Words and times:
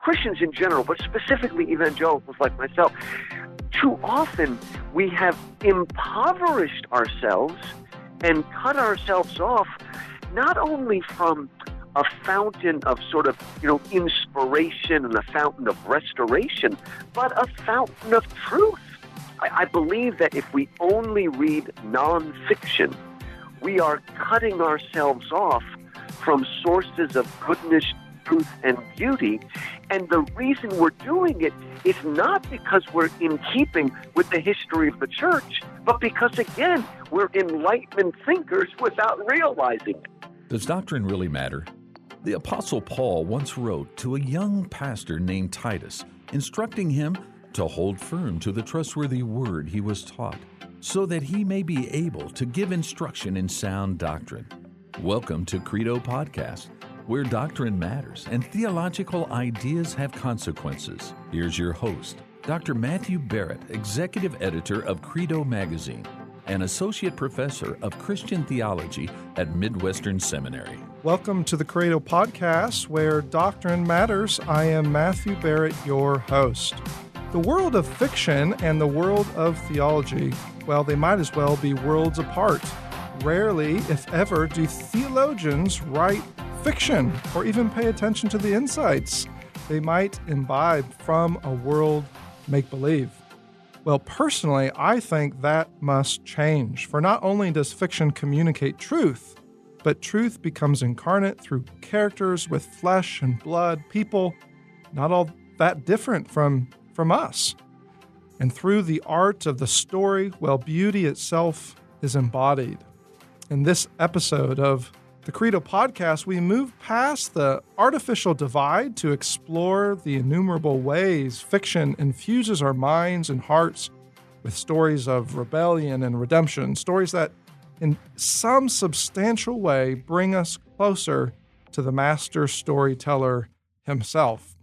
Christians 0.00 0.38
in 0.40 0.52
general, 0.52 0.82
but 0.82 0.98
specifically 0.98 1.70
evangelicals 1.70 2.36
like 2.40 2.56
myself, 2.58 2.92
too 3.70 3.98
often 4.02 4.58
we 4.92 5.08
have 5.10 5.38
impoverished 5.62 6.86
ourselves 6.92 7.54
and 8.22 8.44
cut 8.50 8.76
ourselves 8.76 9.38
off 9.40 9.68
not 10.34 10.56
only 10.56 11.00
from 11.00 11.48
a 11.96 12.04
fountain 12.24 12.80
of 12.84 12.98
sort 13.10 13.26
of, 13.26 13.36
you 13.62 13.68
know, 13.68 13.80
inspiration 13.90 15.04
and 15.04 15.14
a 15.14 15.22
fountain 15.22 15.68
of 15.68 15.86
restoration, 15.86 16.76
but 17.12 17.32
a 17.36 17.46
fountain 17.62 18.14
of 18.14 18.26
truth. 18.34 18.78
I, 19.40 19.62
I 19.62 19.64
believe 19.64 20.18
that 20.18 20.34
if 20.34 20.52
we 20.54 20.68
only 20.78 21.28
read 21.28 21.72
nonfiction, 21.86 22.94
we 23.60 23.80
are 23.80 24.00
cutting 24.16 24.60
ourselves 24.60 25.30
off 25.32 25.64
from 26.22 26.46
sources 26.62 27.16
of 27.16 27.26
goodness, 27.40 27.84
truth, 28.24 28.48
and 28.62 28.78
beauty. 28.96 29.40
And 29.90 30.08
the 30.08 30.20
reason 30.34 30.70
we're 30.78 30.90
doing 30.90 31.40
it 31.40 31.52
is 31.84 31.96
not 32.04 32.48
because 32.50 32.84
we're 32.92 33.10
in 33.20 33.38
keeping 33.52 33.90
with 34.14 34.30
the 34.30 34.40
history 34.40 34.88
of 34.88 35.00
the 35.00 35.06
church, 35.06 35.62
but 35.84 36.00
because, 36.00 36.38
again, 36.38 36.84
we're 37.10 37.30
enlightenment 37.34 38.14
thinkers 38.24 38.68
without 38.80 39.18
realizing 39.30 39.96
it. 39.96 40.48
Does 40.48 40.66
doctrine 40.66 41.06
really 41.06 41.28
matter? 41.28 41.64
The 42.24 42.32
Apostle 42.32 42.80
Paul 42.80 43.24
once 43.24 43.56
wrote 43.56 43.96
to 43.98 44.16
a 44.16 44.20
young 44.20 44.66
pastor 44.68 45.18
named 45.18 45.52
Titus, 45.52 46.04
instructing 46.32 46.90
him 46.90 47.16
to 47.54 47.66
hold 47.66 47.98
firm 47.98 48.38
to 48.40 48.52
the 48.52 48.62
trustworthy 48.62 49.22
word 49.22 49.68
he 49.68 49.80
was 49.80 50.04
taught, 50.04 50.38
so 50.80 51.06
that 51.06 51.22
he 51.22 51.44
may 51.44 51.62
be 51.62 51.90
able 51.90 52.28
to 52.30 52.46
give 52.46 52.72
instruction 52.72 53.36
in 53.36 53.48
sound 53.48 53.98
doctrine. 53.98 54.46
Welcome 55.02 55.44
to 55.46 55.60
Credo 55.60 55.98
Podcast, 55.98 56.68
where 57.06 57.24
doctrine 57.24 57.78
matters 57.78 58.26
and 58.30 58.44
theological 58.44 59.26
ideas 59.32 59.94
have 59.94 60.12
consequences. 60.12 61.14
Here's 61.32 61.58
your 61.58 61.72
host, 61.72 62.18
Dr. 62.42 62.74
Matthew 62.74 63.18
Barrett, 63.18 63.60
Executive 63.70 64.40
Editor 64.42 64.80
of 64.82 65.02
Credo 65.02 65.44
Magazine 65.44 66.06
and 66.46 66.62
Associate 66.62 67.14
Professor 67.14 67.78
of 67.82 67.98
Christian 67.98 68.44
Theology 68.44 69.08
at 69.36 69.54
Midwestern 69.54 70.18
Seminary. 70.18 70.78
Welcome 71.02 71.44
to 71.44 71.56
the 71.56 71.64
Credo 71.64 72.00
Podcast, 72.00 72.88
where 72.88 73.22
doctrine 73.22 73.86
matters. 73.86 74.40
I 74.48 74.64
am 74.64 74.90
Matthew 74.90 75.36
Barrett, 75.36 75.74
your 75.86 76.18
host. 76.18 76.74
The 77.32 77.38
world 77.38 77.76
of 77.76 77.86
fiction 77.86 78.54
and 78.54 78.80
the 78.80 78.86
world 78.86 79.26
of 79.36 79.56
theology, 79.68 80.32
well, 80.66 80.82
they 80.82 80.96
might 80.96 81.20
as 81.20 81.32
well 81.34 81.56
be 81.56 81.74
worlds 81.74 82.18
apart. 82.18 82.62
Rarely, 83.22 83.76
if 83.76 84.12
ever, 84.12 84.46
do 84.46 84.66
theologians 84.66 85.80
write 85.82 86.22
fiction 86.62 87.12
or 87.34 87.44
even 87.44 87.70
pay 87.70 87.86
attention 87.86 88.28
to 88.28 88.38
the 88.38 88.52
insights 88.52 89.26
they 89.68 89.80
might 89.80 90.18
imbibe 90.26 90.92
from 90.94 91.38
a 91.44 91.52
world 91.52 92.04
make 92.48 92.68
believe. 92.70 93.10
Well, 93.84 94.00
personally, 94.00 94.70
I 94.76 95.00
think 95.00 95.40
that 95.40 95.70
must 95.80 96.24
change, 96.24 96.86
for 96.86 97.00
not 97.00 97.22
only 97.22 97.50
does 97.50 97.72
fiction 97.72 98.10
communicate 98.10 98.78
truth, 98.78 99.36
but 99.82 100.02
truth 100.02 100.42
becomes 100.42 100.82
incarnate 100.82 101.40
through 101.40 101.64
characters 101.80 102.50
with 102.50 102.66
flesh 102.66 103.22
and 103.22 103.38
blood, 103.38 103.82
people 103.88 104.34
not 104.92 105.12
all 105.12 105.30
that 105.58 105.86
different 105.86 106.30
from, 106.30 106.68
from 106.92 107.12
us. 107.12 107.54
And 108.40 108.52
through 108.52 108.82
the 108.82 109.02
art 109.06 109.46
of 109.46 109.58
the 109.58 109.66
story, 109.66 110.32
well, 110.40 110.58
beauty 110.58 111.06
itself 111.06 111.76
is 112.02 112.16
embodied. 112.16 112.78
In 113.50 113.62
this 113.62 113.88
episode 113.98 114.58
of 114.58 114.92
the 115.30 115.38
Credo 115.38 115.60
podcast, 115.60 116.26
we 116.26 116.40
move 116.40 116.76
past 116.80 117.34
the 117.34 117.62
artificial 117.78 118.34
divide 118.34 118.96
to 118.96 119.12
explore 119.12 119.96
the 120.02 120.16
innumerable 120.16 120.80
ways 120.80 121.40
fiction 121.40 121.94
infuses 122.00 122.60
our 122.60 122.74
minds 122.74 123.30
and 123.30 123.40
hearts 123.40 123.90
with 124.42 124.56
stories 124.56 125.06
of 125.06 125.36
rebellion 125.36 126.02
and 126.02 126.20
redemption, 126.20 126.74
stories 126.74 127.12
that 127.12 127.30
in 127.80 127.96
some 128.16 128.68
substantial 128.68 129.60
way 129.60 129.94
bring 129.94 130.34
us 130.34 130.58
closer 130.76 131.32
to 131.70 131.80
the 131.80 131.92
master 131.92 132.48
storyteller 132.48 133.50
himself. 133.84 134.56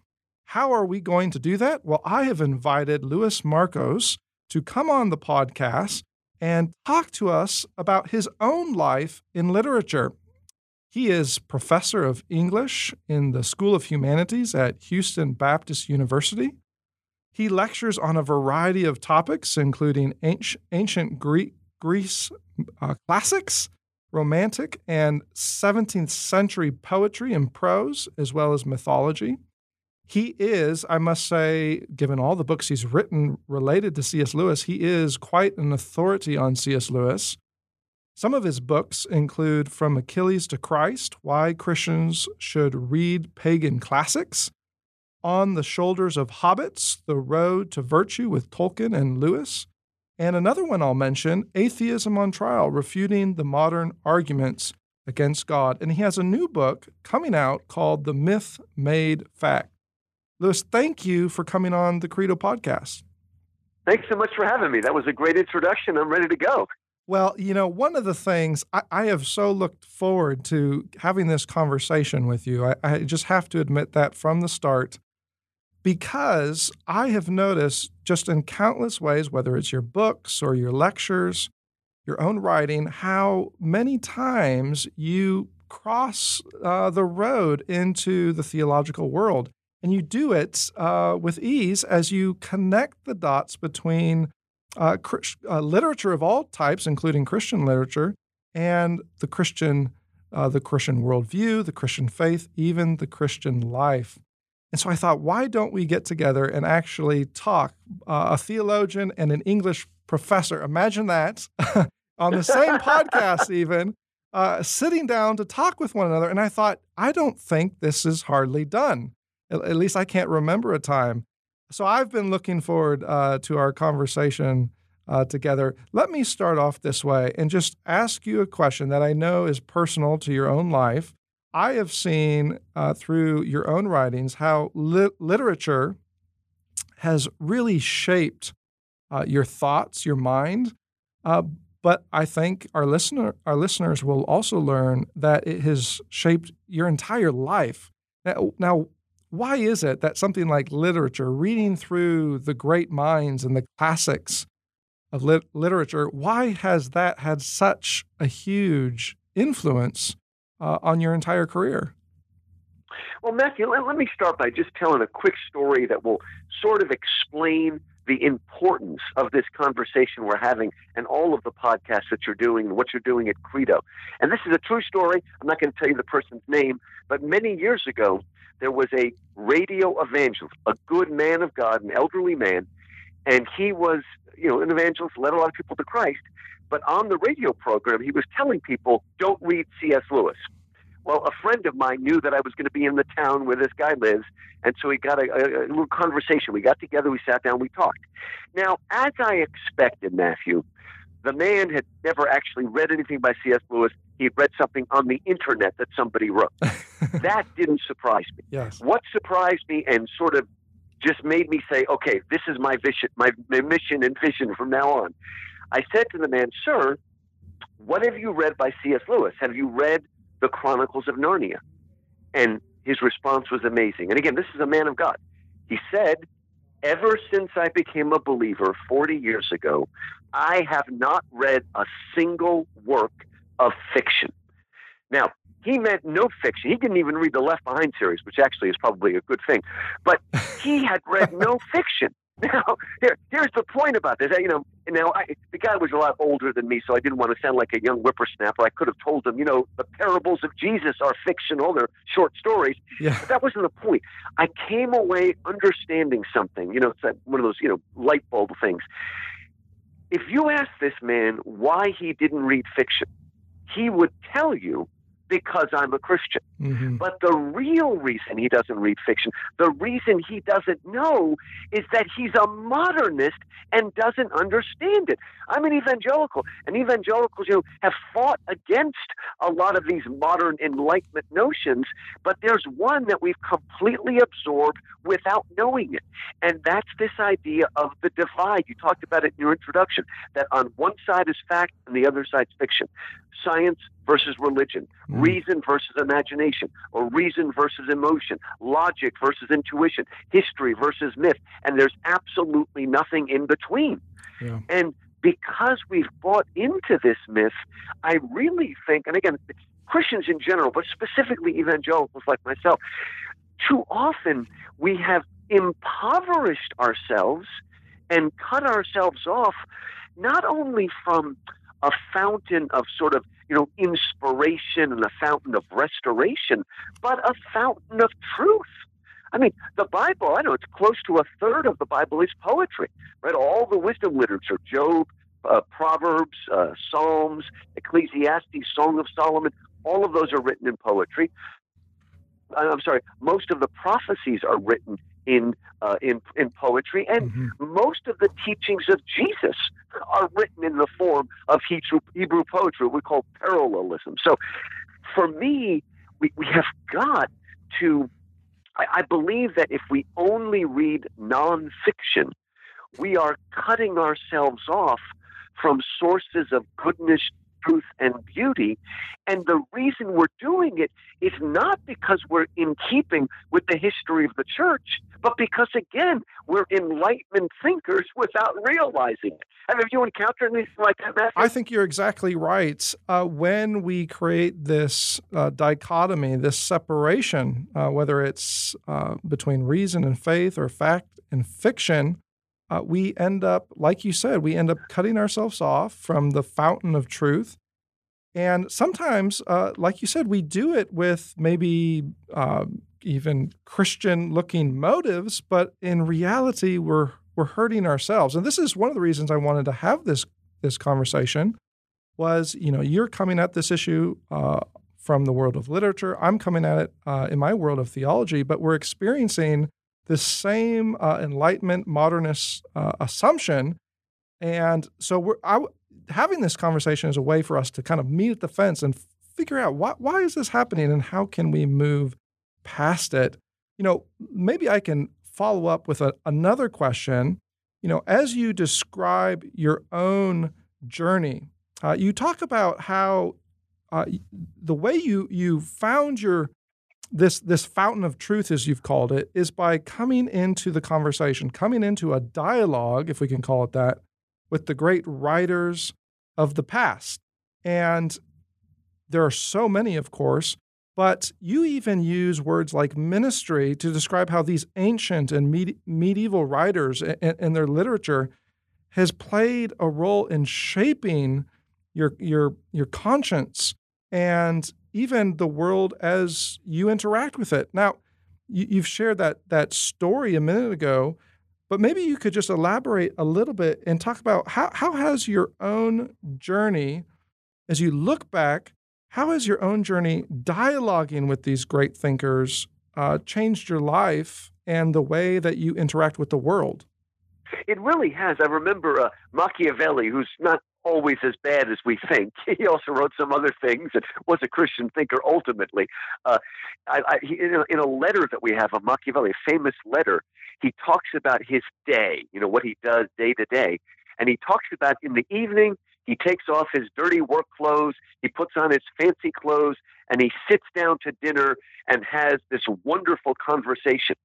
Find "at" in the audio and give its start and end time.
14.55-14.81, 119.49-119.63, 119.63-119.75, 173.27-173.35, 413.39-413.53, 416.65-416.79, 428.31-428.39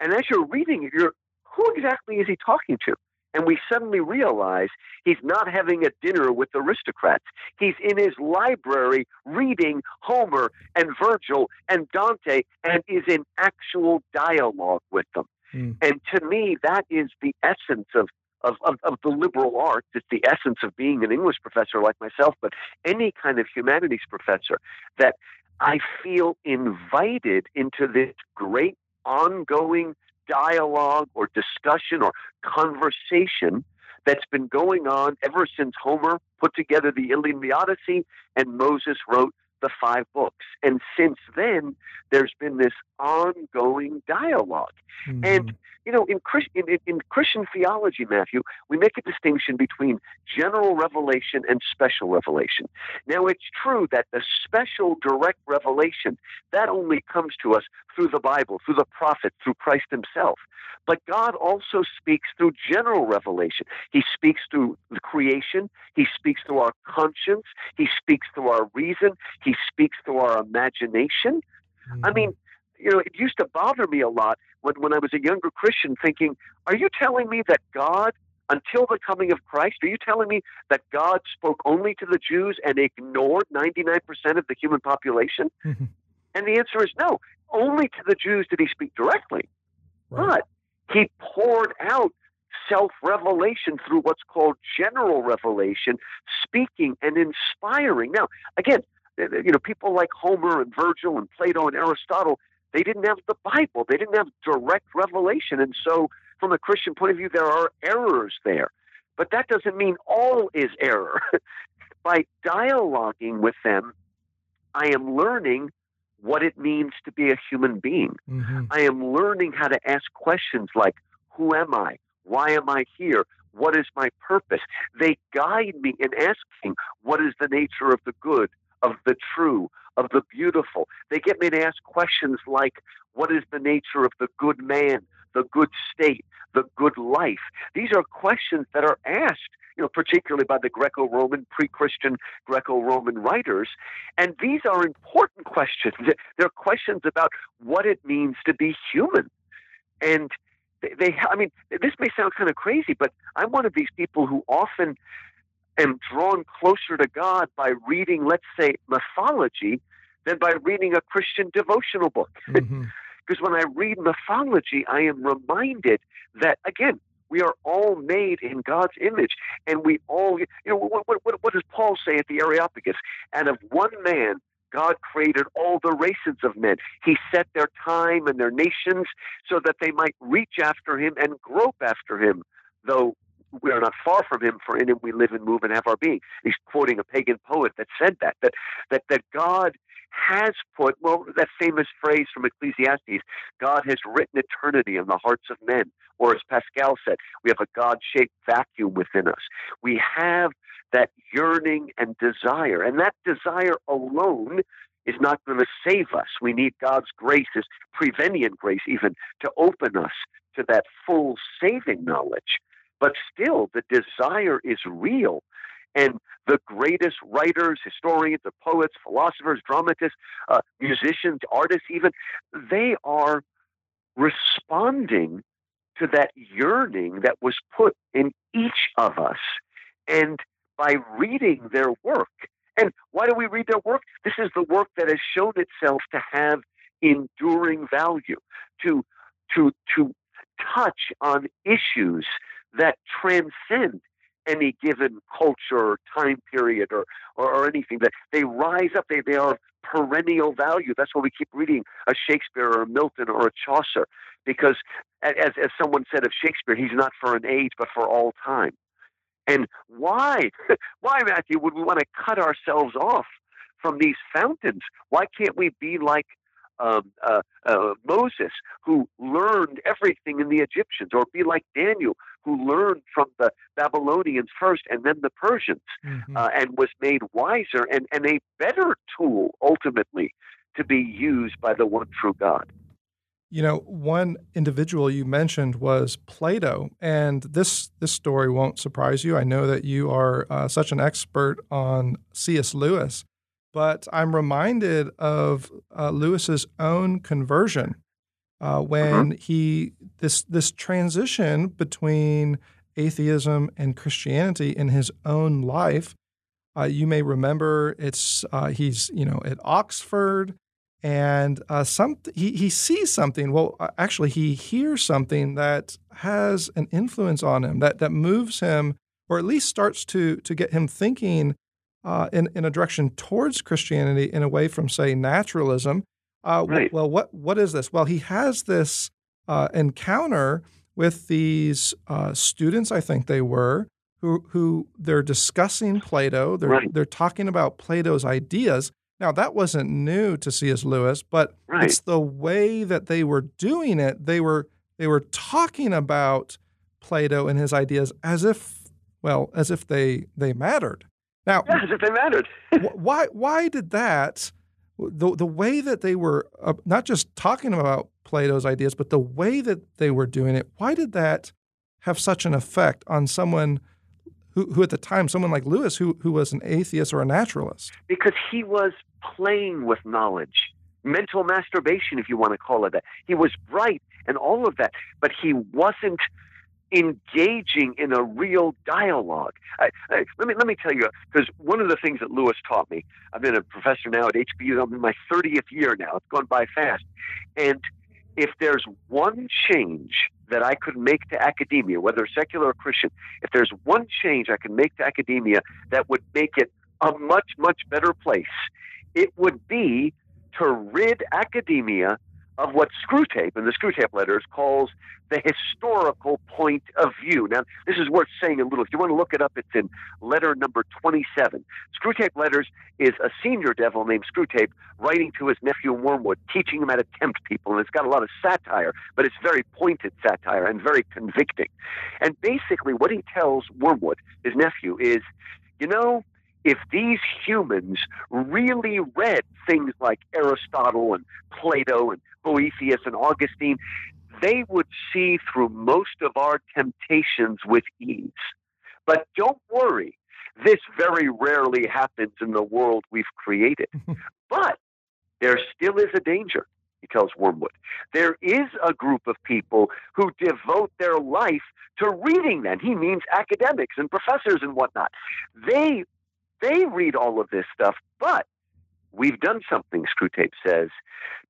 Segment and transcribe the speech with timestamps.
[0.00, 1.12] And as you're reading it, you're,
[1.44, 2.94] who exactly is he talking to?
[3.34, 4.68] And we suddenly realize
[5.04, 7.24] he's not having a dinner with aristocrats.
[7.58, 14.82] He's in his library reading Homer and Virgil and Dante and is in actual dialogue
[14.90, 15.26] with them.
[15.54, 15.76] Mm.
[15.82, 18.08] And to me, that is the essence of,
[18.42, 19.88] of, of, of, the liberal arts.
[19.94, 22.52] It's the essence of being an English professor like myself, but
[22.84, 24.58] any kind of humanities professor,
[24.98, 25.16] that
[25.60, 29.94] I feel invited into this great ongoing
[30.30, 33.64] dialogue or discussion or conversation
[34.06, 38.06] that's been going on ever since Homer put together the Iliad and the Odyssey
[38.36, 40.46] and Moses wrote the five books.
[40.62, 41.76] And since then,
[42.10, 44.70] there's been this ongoing dialog
[45.08, 45.24] mm-hmm.
[45.24, 45.54] And
[45.86, 46.20] you know, in,
[46.54, 49.98] in, in Christian theology, Matthew, we make a distinction between
[50.36, 52.68] general revelation and special revelation.
[53.06, 56.18] Now, it's true that the special direct revelation
[56.52, 57.64] that only comes to us
[57.94, 60.38] through the Bible, through the prophet, through Christ Himself.
[60.86, 63.66] But God also speaks through general revelation.
[63.90, 65.70] He speaks through the creation.
[65.94, 67.44] He speaks through our conscience.
[67.76, 69.10] He speaks through our reason.
[69.44, 71.40] He speaks through our imagination.
[71.90, 72.04] Mm-hmm.
[72.04, 72.36] I mean,
[72.78, 75.50] you know, it used to bother me a lot when, when I was a younger
[75.50, 78.12] Christian thinking, are you telling me that God,
[78.48, 82.18] until the coming of Christ, are you telling me that God spoke only to the
[82.18, 84.00] Jews and ignored 99%
[84.36, 85.50] of the human population?
[85.64, 85.84] Mm-hmm.
[86.34, 87.20] And the answer is no.
[87.52, 89.48] Only to the Jews did he speak directly.
[90.10, 90.42] Right.
[90.88, 92.12] But he poured out
[92.68, 95.98] self revelation through what's called general revelation,
[96.42, 98.12] speaking and inspiring.
[98.12, 98.82] Now, again,
[99.44, 102.38] you know, people like Homer and Virgil and Plato and Aristotle,
[102.72, 103.84] they didn't have the Bible.
[103.88, 105.60] They didn't have direct revelation.
[105.60, 106.08] And so,
[106.38, 108.70] from a Christian point of view, there are errors there.
[109.16, 111.20] But that doesn't mean all is error.
[112.02, 113.92] By dialoguing with them,
[114.74, 115.70] I am learning
[116.22, 118.16] what it means to be a human being.
[118.28, 118.64] Mm-hmm.
[118.70, 120.96] I am learning how to ask questions like,
[121.32, 121.98] Who am I?
[122.24, 123.26] Why am I here?
[123.52, 124.60] What is my purpose?
[124.98, 128.50] They guide me in asking, What is the nature of the good,
[128.82, 130.88] of the true, of the beautiful.
[131.10, 132.82] They get me to ask questions like,
[133.12, 135.00] what is the nature of the good man,
[135.34, 137.40] the good state, the good life?
[137.74, 143.68] These are questions that are asked, you know, particularly by the Greco-Roman, pre-Christian Greco-Roman writers.
[144.18, 145.94] And these are important questions.
[146.38, 147.30] They're questions about
[147.62, 149.30] what it means to be human.
[150.00, 150.30] And
[150.82, 153.88] they, they I mean, this may sound kind of crazy, but I'm one of these
[153.96, 154.96] people who often
[155.80, 159.80] am drawn closer to God by reading, let's say, mythology
[160.26, 162.30] than by reading a Christian devotional book.
[162.50, 162.84] Mm-hmm.
[163.26, 166.00] because when I read mythology, I am reminded
[166.40, 166.98] that, again,
[167.30, 169.30] we are all made in God's image,
[169.66, 172.96] and we all, you know, what, what, what does Paul say at the Areopagus?
[173.32, 174.40] And of one man,
[174.72, 176.76] God created all the races of men.
[177.04, 179.06] He set their time and their nations
[179.48, 182.42] so that they might reach after him and grope after him,
[182.84, 183.14] though
[183.62, 185.86] we are not far from him, for in him we live and move and have
[185.86, 186.20] our being.
[186.44, 188.54] He's quoting a pagan poet that said that, that,
[188.90, 189.76] that, that God
[190.10, 193.24] has put, well, that famous phrase from Ecclesiastes,
[193.60, 195.90] God has written eternity in the hearts of men.
[196.18, 199.40] Or as Pascal said, we have a God shaped vacuum within us.
[199.82, 200.50] We have
[200.92, 202.82] that yearning and desire.
[202.82, 204.60] And that desire alone
[205.06, 206.26] is not going to save us.
[206.42, 210.12] We need God's grace, His prevenient grace, even, to open us
[210.56, 212.58] to that full saving knowledge.
[213.00, 215.42] But still, the desire is real.
[215.94, 220.16] And the greatest writers, historians, poets, philosophers, dramatists,
[220.48, 222.12] uh, musicians, artists, even,
[222.70, 223.42] they are
[224.16, 225.42] responding
[225.98, 229.38] to that yearning that was put in each of us.
[230.08, 230.38] And
[230.78, 232.28] by reading their work
[232.76, 234.02] And why do we read their work?
[234.24, 236.60] This is the work that has shown itself to have
[237.02, 238.38] enduring value,
[238.82, 239.04] to
[239.54, 240.14] to to
[240.74, 242.26] touch on issues
[242.76, 244.00] that transcend
[244.46, 247.04] any given culture or time period or,
[247.36, 247.98] or, or, anything.
[248.00, 250.94] That they rise up, they, they are perennial value.
[250.96, 254.06] That's why we keep reading a Shakespeare or a Milton or a Chaucer,
[254.44, 254.76] because
[255.22, 258.72] as, as someone said of Shakespeare, he's not for an age, but for all time.
[259.46, 260.50] And why,
[261.00, 263.26] why, Matthew, would we want to cut ourselves off
[263.78, 264.82] from these fountains?
[265.10, 266.26] Why can't we be like
[266.80, 268.52] um, uh, uh, Moses,
[268.84, 274.48] who learned everything in the Egyptians, or be like Daniel, who learned from the Babylonians
[274.58, 276.36] first and then the Persians, mm-hmm.
[276.36, 280.34] uh, and was made wiser and, and a better tool ultimately
[280.76, 282.66] to be used by the one true God.
[283.52, 289.36] You know, one individual you mentioned was Plato, and this this story won't surprise you.
[289.36, 292.74] I know that you are uh, such an expert on C.S.
[292.74, 293.24] Lewis,
[293.72, 297.96] but I'm reminded of uh, Lewis's own conversion
[298.60, 299.40] uh, when mm-hmm.
[299.40, 302.58] he this this transition between
[302.96, 306.14] atheism and Christianity in his own life.
[306.76, 310.54] Uh, you may remember it's uh, he's you know at Oxford
[311.02, 316.70] and uh, some he, he sees something well uh, actually he hears something that has
[316.76, 318.94] an influence on him that that moves him
[319.28, 321.56] or at least starts to to get him thinking
[322.04, 326.04] uh, in in a direction towards Christianity and away from say naturalism.
[326.42, 326.92] Uh, right.
[326.92, 327.92] Well, what what is this?
[327.92, 329.10] Well, he has this
[329.48, 330.62] uh, encounter
[330.96, 332.90] with these uh, students.
[332.90, 333.88] I think they were
[334.20, 336.56] who who they're discussing Plato.
[336.56, 336.92] They're right.
[336.92, 340.82] they're talking about Plato's ideas now, that wasn't new to C.S.
[340.82, 341.84] Lewis, but right.
[341.84, 344.24] it's the way that they were doing it.
[344.24, 346.56] They were they were talking about
[347.00, 348.78] Plato and his ideas as if,
[349.22, 351.04] well, as if they they mattered.
[351.46, 352.48] Now, yeah, as if they mattered.
[352.94, 354.52] why why did that?
[354.98, 359.18] The the way that they were uh, not just talking about Plato's ideas, but the
[359.18, 360.68] way that they were doing it.
[360.76, 361.52] Why did that
[362.00, 363.80] have such an effect on someone
[364.50, 367.24] who, who at the time, someone like Lewis, who, who was an atheist or a
[367.24, 367.92] naturalist?
[368.08, 368.92] Because he was
[369.36, 370.72] playing with knowledge,
[371.04, 373.04] mental masturbation, if you want to call it that.
[373.26, 376.20] He was bright and all of that, but he wasn't
[376.92, 379.54] engaging in a real dialogue.
[379.78, 382.56] I, I, let me let me tell you, because one of the things that Lewis
[382.66, 384.82] taught me, I've been a professor now at HBU.
[384.82, 386.16] I'm in my 30th year now.
[386.16, 387.04] It's gone by fast,
[387.56, 387.80] and
[388.36, 390.12] if there's one change
[390.50, 393.10] that I could make to academia, whether secular or Christian,
[393.42, 397.52] if there's one change I can make to academia that would make it a much,
[397.56, 398.44] much better place,
[399.14, 400.12] it would be
[400.58, 402.18] to rid academia
[402.60, 404.90] of what Screwtape in the Screwtape letters calls
[405.30, 407.48] the historical point of view.
[407.50, 408.84] Now, this is worth saying a little.
[408.84, 409.88] If you want to look it up, it's in
[410.20, 411.64] letter number 27.
[411.98, 412.66] Screwtape letters
[412.98, 417.06] is a senior devil named Screwtape writing to his nephew Wormwood, teaching him how to
[417.18, 417.72] tempt people.
[417.72, 421.68] And it's got a lot of satire, but it's very pointed satire and very convicting.
[422.20, 425.22] And basically, what he tells Wormwood, his nephew, is
[425.80, 426.22] you know,
[426.64, 427.98] if these humans
[428.30, 433.78] really read things like Aristotle and Plato and Boethius and Augustine,
[434.42, 438.30] they would see through most of our temptations with ease.
[439.06, 440.16] But don't worry,
[440.64, 443.88] this very rarely happens in the world we've created.
[444.48, 444.78] but
[445.40, 446.66] there still is a danger,
[447.00, 447.72] he tells Wormwood.
[448.12, 451.62] There is a group of people who devote their life
[451.98, 452.78] to reading them.
[452.80, 455.12] He means academics and professors and whatnot.
[455.66, 456.04] They
[456.60, 458.46] they read all of this stuff, but
[459.12, 460.88] we've done something, Screwtape says,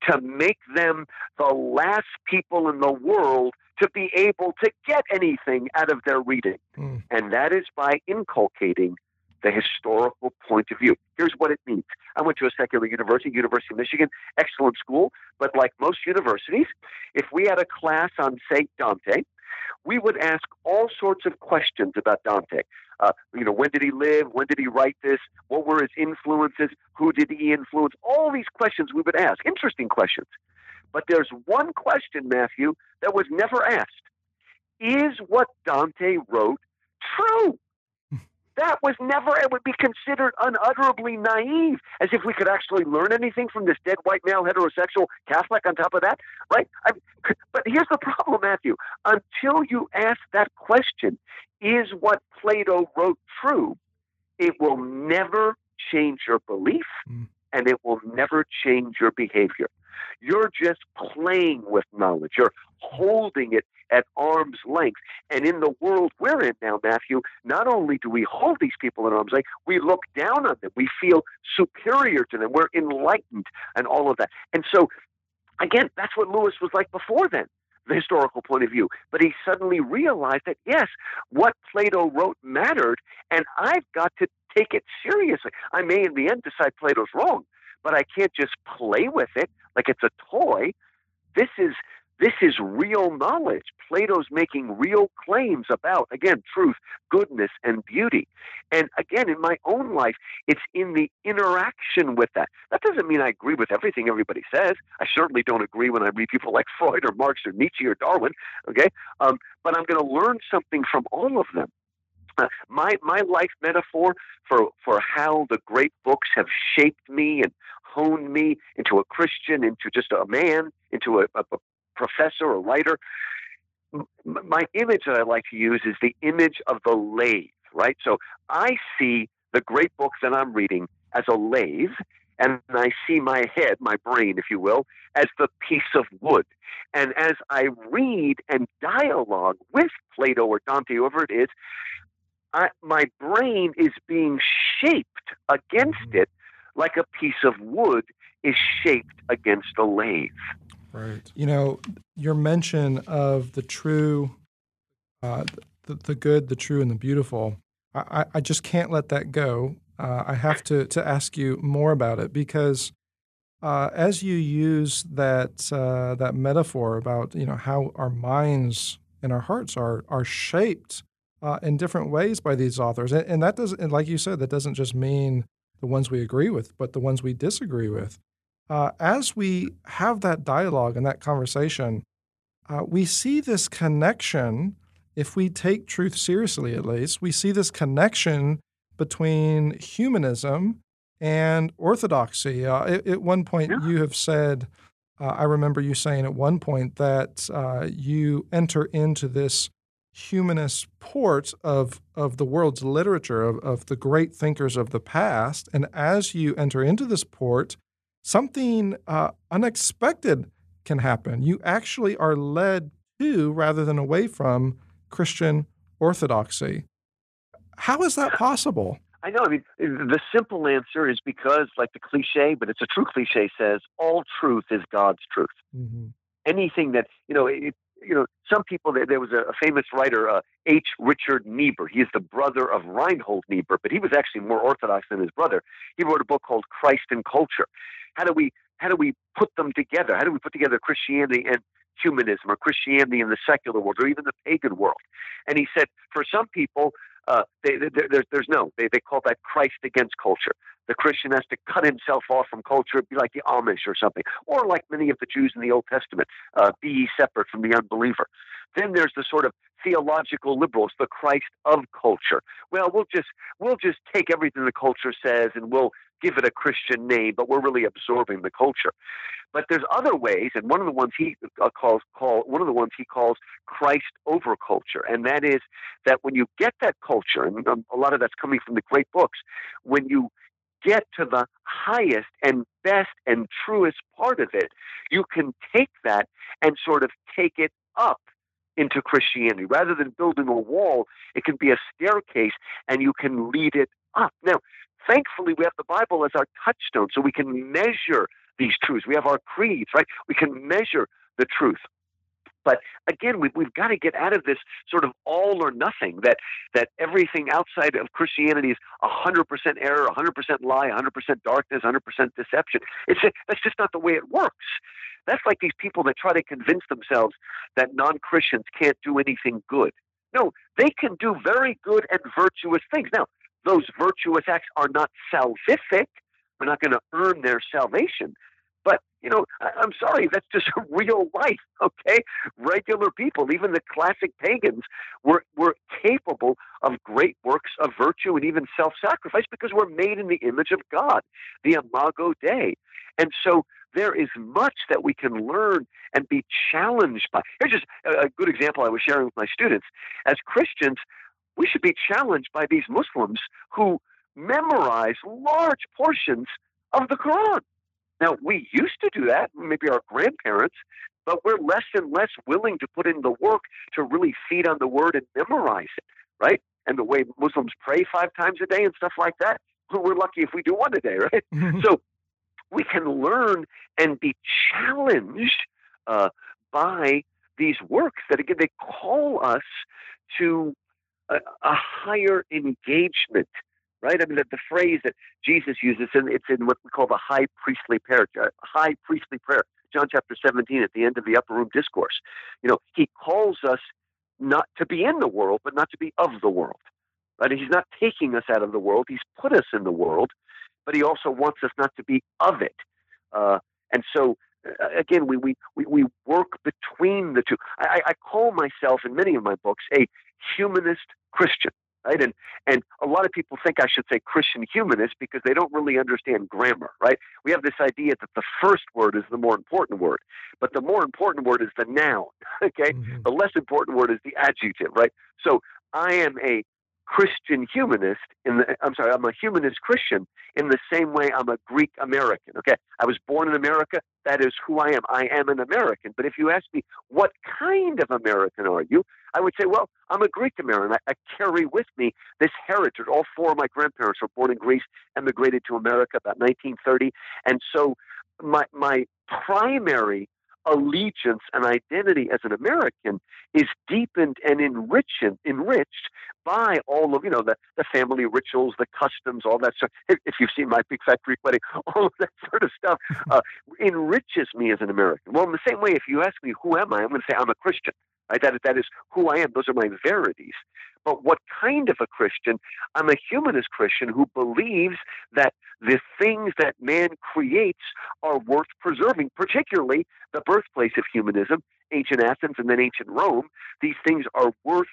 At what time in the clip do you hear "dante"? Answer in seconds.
18.78-19.22, 22.24-22.62, 35.64-36.16, 140.66-140.94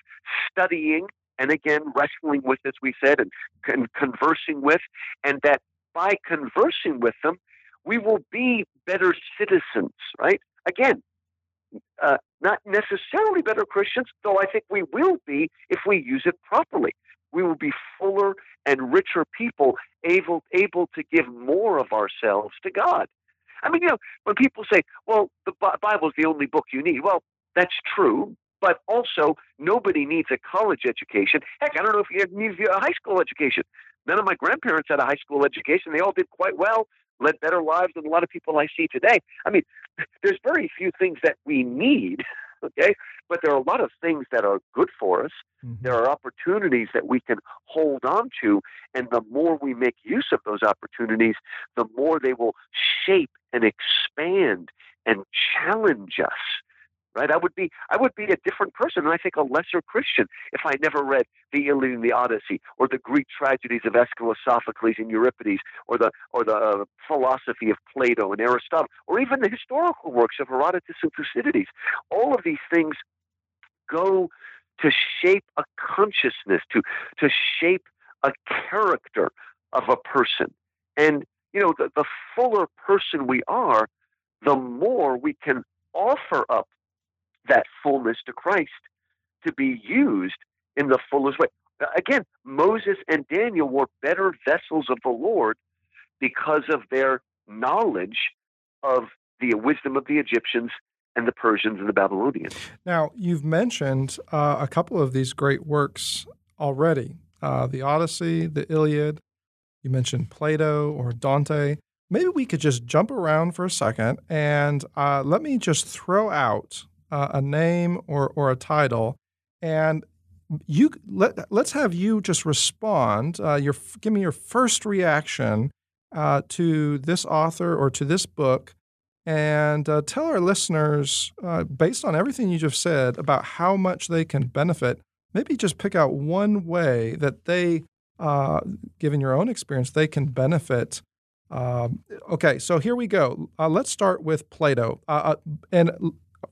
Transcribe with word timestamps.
studying 0.49 1.07
and 1.39 1.51
again 1.51 1.81
wrestling 1.95 2.41
with, 2.43 2.59
as 2.65 2.73
we 2.81 2.93
said, 3.03 3.19
and, 3.19 3.31
and 3.67 3.91
conversing 3.93 4.61
with, 4.61 4.81
and 5.23 5.39
that 5.43 5.61
by 5.93 6.15
conversing 6.25 6.99
with 6.99 7.15
them, 7.23 7.37
we 7.85 7.97
will 7.97 8.19
be 8.31 8.65
better 8.85 9.15
citizens, 9.37 9.93
right? 10.19 10.41
Again, 10.67 11.01
uh, 12.01 12.17
not 12.41 12.59
necessarily 12.65 13.41
better 13.41 13.65
Christians, 13.65 14.07
though 14.23 14.39
I 14.39 14.45
think 14.45 14.65
we 14.69 14.83
will 14.83 15.17
be 15.25 15.49
if 15.69 15.79
we 15.85 15.97
use 15.97 16.23
it 16.25 16.35
properly. 16.43 16.95
We 17.31 17.43
will 17.43 17.55
be 17.55 17.71
fuller 17.99 18.35
and 18.65 18.93
richer 18.93 19.25
people, 19.37 19.75
able 20.03 20.43
able 20.53 20.87
to 20.95 21.03
give 21.11 21.27
more 21.27 21.77
of 21.77 21.91
ourselves 21.91 22.53
to 22.63 22.71
God. 22.71 23.07
I 23.63 23.69
mean, 23.69 23.81
you 23.81 23.89
know, 23.89 23.97
when 24.23 24.35
people 24.35 24.63
say, 24.71 24.81
"Well, 25.05 25.29
the 25.45 25.53
Bible 25.81 26.09
is 26.09 26.13
the 26.17 26.25
only 26.25 26.45
book 26.45 26.65
you 26.71 26.81
need," 26.81 27.01
well, 27.01 27.23
that's 27.55 27.75
true. 27.95 28.35
But 28.59 28.79
also, 28.87 29.35
nobody 29.59 30.05
needs 30.05 30.29
a 30.31 30.37
college 30.37 30.81
education. 30.87 31.41
Heck, 31.59 31.79
I 31.79 31.83
don't 31.83 31.93
know 31.93 31.99
if 31.99 32.09
you 32.09 32.25
need 32.31 32.59
a 32.67 32.79
high 32.79 32.93
school 32.93 33.21
education. 33.21 33.63
None 34.07 34.17
of 34.17 34.25
my 34.25 34.35
grandparents 34.35 34.89
had 34.89 34.99
a 34.99 35.05
high 35.05 35.17
school 35.17 35.45
education. 35.45 35.91
They 35.91 35.99
all 35.99 36.11
did 36.11 36.29
quite 36.29 36.57
well 36.57 36.87
led 37.19 37.39
better 37.39 37.61
lives 37.61 37.93
than 37.95 38.05
a 38.05 38.09
lot 38.09 38.23
of 38.23 38.29
people 38.29 38.57
I 38.57 38.67
see 38.75 38.87
today. 38.87 39.19
I 39.45 39.49
mean, 39.49 39.63
there's 40.23 40.39
very 40.43 40.69
few 40.77 40.91
things 40.99 41.19
that 41.23 41.37
we 41.45 41.63
need, 41.63 42.23
okay? 42.63 42.93
But 43.29 43.39
there 43.43 43.51
are 43.51 43.57
a 43.57 43.63
lot 43.63 43.81
of 43.81 43.91
things 44.01 44.25
that 44.31 44.45
are 44.45 44.59
good 44.73 44.89
for 44.99 45.25
us. 45.25 45.31
Mm-hmm. 45.65 45.83
There 45.83 45.93
are 45.93 46.09
opportunities 46.09 46.87
that 46.93 47.07
we 47.07 47.19
can 47.19 47.37
hold 47.65 48.05
on 48.05 48.29
to. 48.41 48.61
And 48.93 49.09
the 49.11 49.21
more 49.29 49.57
we 49.61 49.73
make 49.73 49.95
use 50.03 50.27
of 50.31 50.39
those 50.45 50.63
opportunities, 50.63 51.35
the 51.75 51.85
more 51.95 52.19
they 52.19 52.33
will 52.33 52.55
shape 53.05 53.31
and 53.51 53.63
expand 53.63 54.69
and 55.05 55.23
challenge 55.53 56.19
us 56.23 56.31
right? 57.17 57.31
I 57.31 57.37
would 57.37 57.55
be 57.55 57.69
I 57.89 57.97
would 57.97 58.13
be 58.15 58.25
a 58.25 58.37
different 58.45 58.73
person, 58.73 59.05
and 59.05 59.13
I 59.13 59.17
think 59.17 59.35
a 59.35 59.41
lesser 59.41 59.81
Christian 59.81 60.27
if 60.53 60.61
I 60.65 60.75
never 60.81 61.03
read 61.03 61.23
the 61.51 61.67
Iliad 61.67 61.95
and 61.95 62.03
the 62.03 62.11
Odyssey, 62.11 62.61
or 62.77 62.87
the 62.87 62.99
Greek 62.99 63.27
tragedies 63.35 63.81
of 63.85 63.95
Aeschylus, 63.95 64.37
Sophocles, 64.47 64.95
and 64.99 65.09
Euripides, 65.09 65.61
or 65.87 65.97
the 65.97 66.11
or 66.31 66.43
the 66.43 66.55
uh, 66.55 66.85
philosophy 67.07 67.69
of 67.71 67.77
Plato 67.91 68.31
and 68.31 68.39
Aristotle, 68.39 68.87
or 69.07 69.19
even 69.19 69.41
the 69.41 69.49
historical 69.49 70.11
works 70.11 70.35
of 70.39 70.47
Herodotus 70.47 70.95
and 71.01 71.11
Thucydides. 71.17 71.69
All 72.11 72.35
of 72.35 72.41
these 72.45 72.63
things 72.71 72.95
go 73.89 74.29
to 74.81 74.91
shape 75.21 75.45
a 75.57 75.63
consciousness, 75.79 76.61
to 76.71 76.81
to 77.19 77.29
shape 77.59 77.85
a 78.23 78.31
character 78.69 79.31
of 79.73 79.83
a 79.89 79.97
person, 79.97 80.53
and 80.95 81.25
you 81.51 81.59
know 81.59 81.73
the, 81.77 81.89
the 81.95 82.05
fuller 82.35 82.67
person 82.85 83.25
we 83.25 83.41
are, 83.47 83.89
the 84.45 84.55
more 84.55 85.17
we 85.17 85.33
can 85.43 85.63
offer 85.93 86.45
up 86.49 86.67
that 87.49 87.65
fullness 87.83 88.17
to 88.25 88.33
Christ 88.33 88.69
to 89.45 89.53
be 89.53 89.81
used 89.83 90.37
in 90.75 90.87
the 90.87 90.99
fullest 91.09 91.39
way. 91.39 91.47
Again, 91.95 92.23
Moses 92.43 92.97
and 93.07 93.27
Daniel 93.27 93.67
were 93.67 93.87
better 94.01 94.33
vessels 94.45 94.87
of 94.89 94.97
the 95.03 95.09
Lord 95.09 95.57
because 96.19 96.63
of 96.69 96.81
their 96.89 97.21
knowledge 97.47 98.17
of 98.83 99.05
the 99.39 99.53
wisdom 99.55 99.95
of 99.95 100.05
the 100.07 100.17
Egyptians 100.17 100.71
and 101.15 101.27
the 101.27 101.31
Persians 101.31 101.79
and 101.79 101.87
the 101.87 101.93
Babylonians. 101.93 102.55
Now, 102.85 103.11
you've 103.15 103.43
mentioned 103.43 104.17
uh, 104.31 104.57
a 104.59 104.67
couple 104.67 105.01
of 105.01 105.13
these 105.13 105.33
great 105.33 105.65
works 105.65 106.25
already 106.59 107.17
uh, 107.41 107.67
the 107.67 107.81
Odyssey, 107.81 108.47
the 108.47 108.71
Iliad. 108.71 109.19
You 109.83 109.91
mentioned 109.91 110.29
Plato 110.31 110.91
or 110.91 111.11
Dante. 111.11 111.77
Maybe 112.09 112.29
we 112.29 112.45
could 112.45 112.59
just 112.59 112.85
jump 112.85 113.11
around 113.11 113.51
for 113.51 113.65
a 113.65 113.69
second 113.69 114.19
and 114.29 114.83
uh, 114.95 115.23
let 115.23 115.41
me 115.41 115.57
just 115.57 115.85
throw 115.85 116.29
out 116.31 116.85
uh, 117.11 117.29
a 117.33 117.41
name 117.41 118.01
or, 118.07 118.31
or 118.35 118.51
a 118.51 118.55
title, 118.55 119.15
and 119.61 120.05
you 120.65 120.89
let 121.07 121.51
let's 121.51 121.73
have 121.73 121.93
you 121.93 122.21
just 122.21 122.45
respond. 122.45 123.39
Uh, 123.39 123.55
your 123.55 123.75
give 124.01 124.13
me 124.13 124.21
your 124.21 124.31
first 124.31 124.85
reaction 124.85 125.71
uh, 126.15 126.41
to 126.49 126.97
this 126.99 127.25
author 127.25 127.75
or 127.75 127.89
to 127.89 128.05
this 128.05 128.25
book, 128.25 128.73
and 129.25 129.89
uh, 129.89 130.01
tell 130.05 130.25
our 130.25 130.39
listeners, 130.39 131.33
uh, 131.43 131.63
based 131.63 132.05
on 132.05 132.15
everything 132.15 132.49
you 132.49 132.57
just 132.57 132.81
said, 132.81 133.17
about 133.17 133.43
how 133.43 133.75
much 133.75 134.07
they 134.07 134.23
can 134.23 134.47
benefit. 134.47 134.99
Maybe 135.33 135.57
just 135.57 135.77
pick 135.77 135.95
out 135.95 136.13
one 136.13 136.65
way 136.65 137.15
that 137.15 137.45
they, 137.45 137.83
uh, 138.19 138.61
given 138.99 139.19
your 139.19 139.33
own 139.33 139.49
experience, 139.49 139.91
they 139.91 140.07
can 140.07 140.27
benefit. 140.27 141.01
Um, 141.51 141.99
okay, 142.31 142.57
so 142.59 142.79
here 142.79 142.95
we 142.95 143.07
go. 143.07 143.49
Uh, 143.59 143.69
let's 143.69 143.91
start 143.91 144.23
with 144.23 144.49
Plato, 144.49 145.01
and 145.71 145.91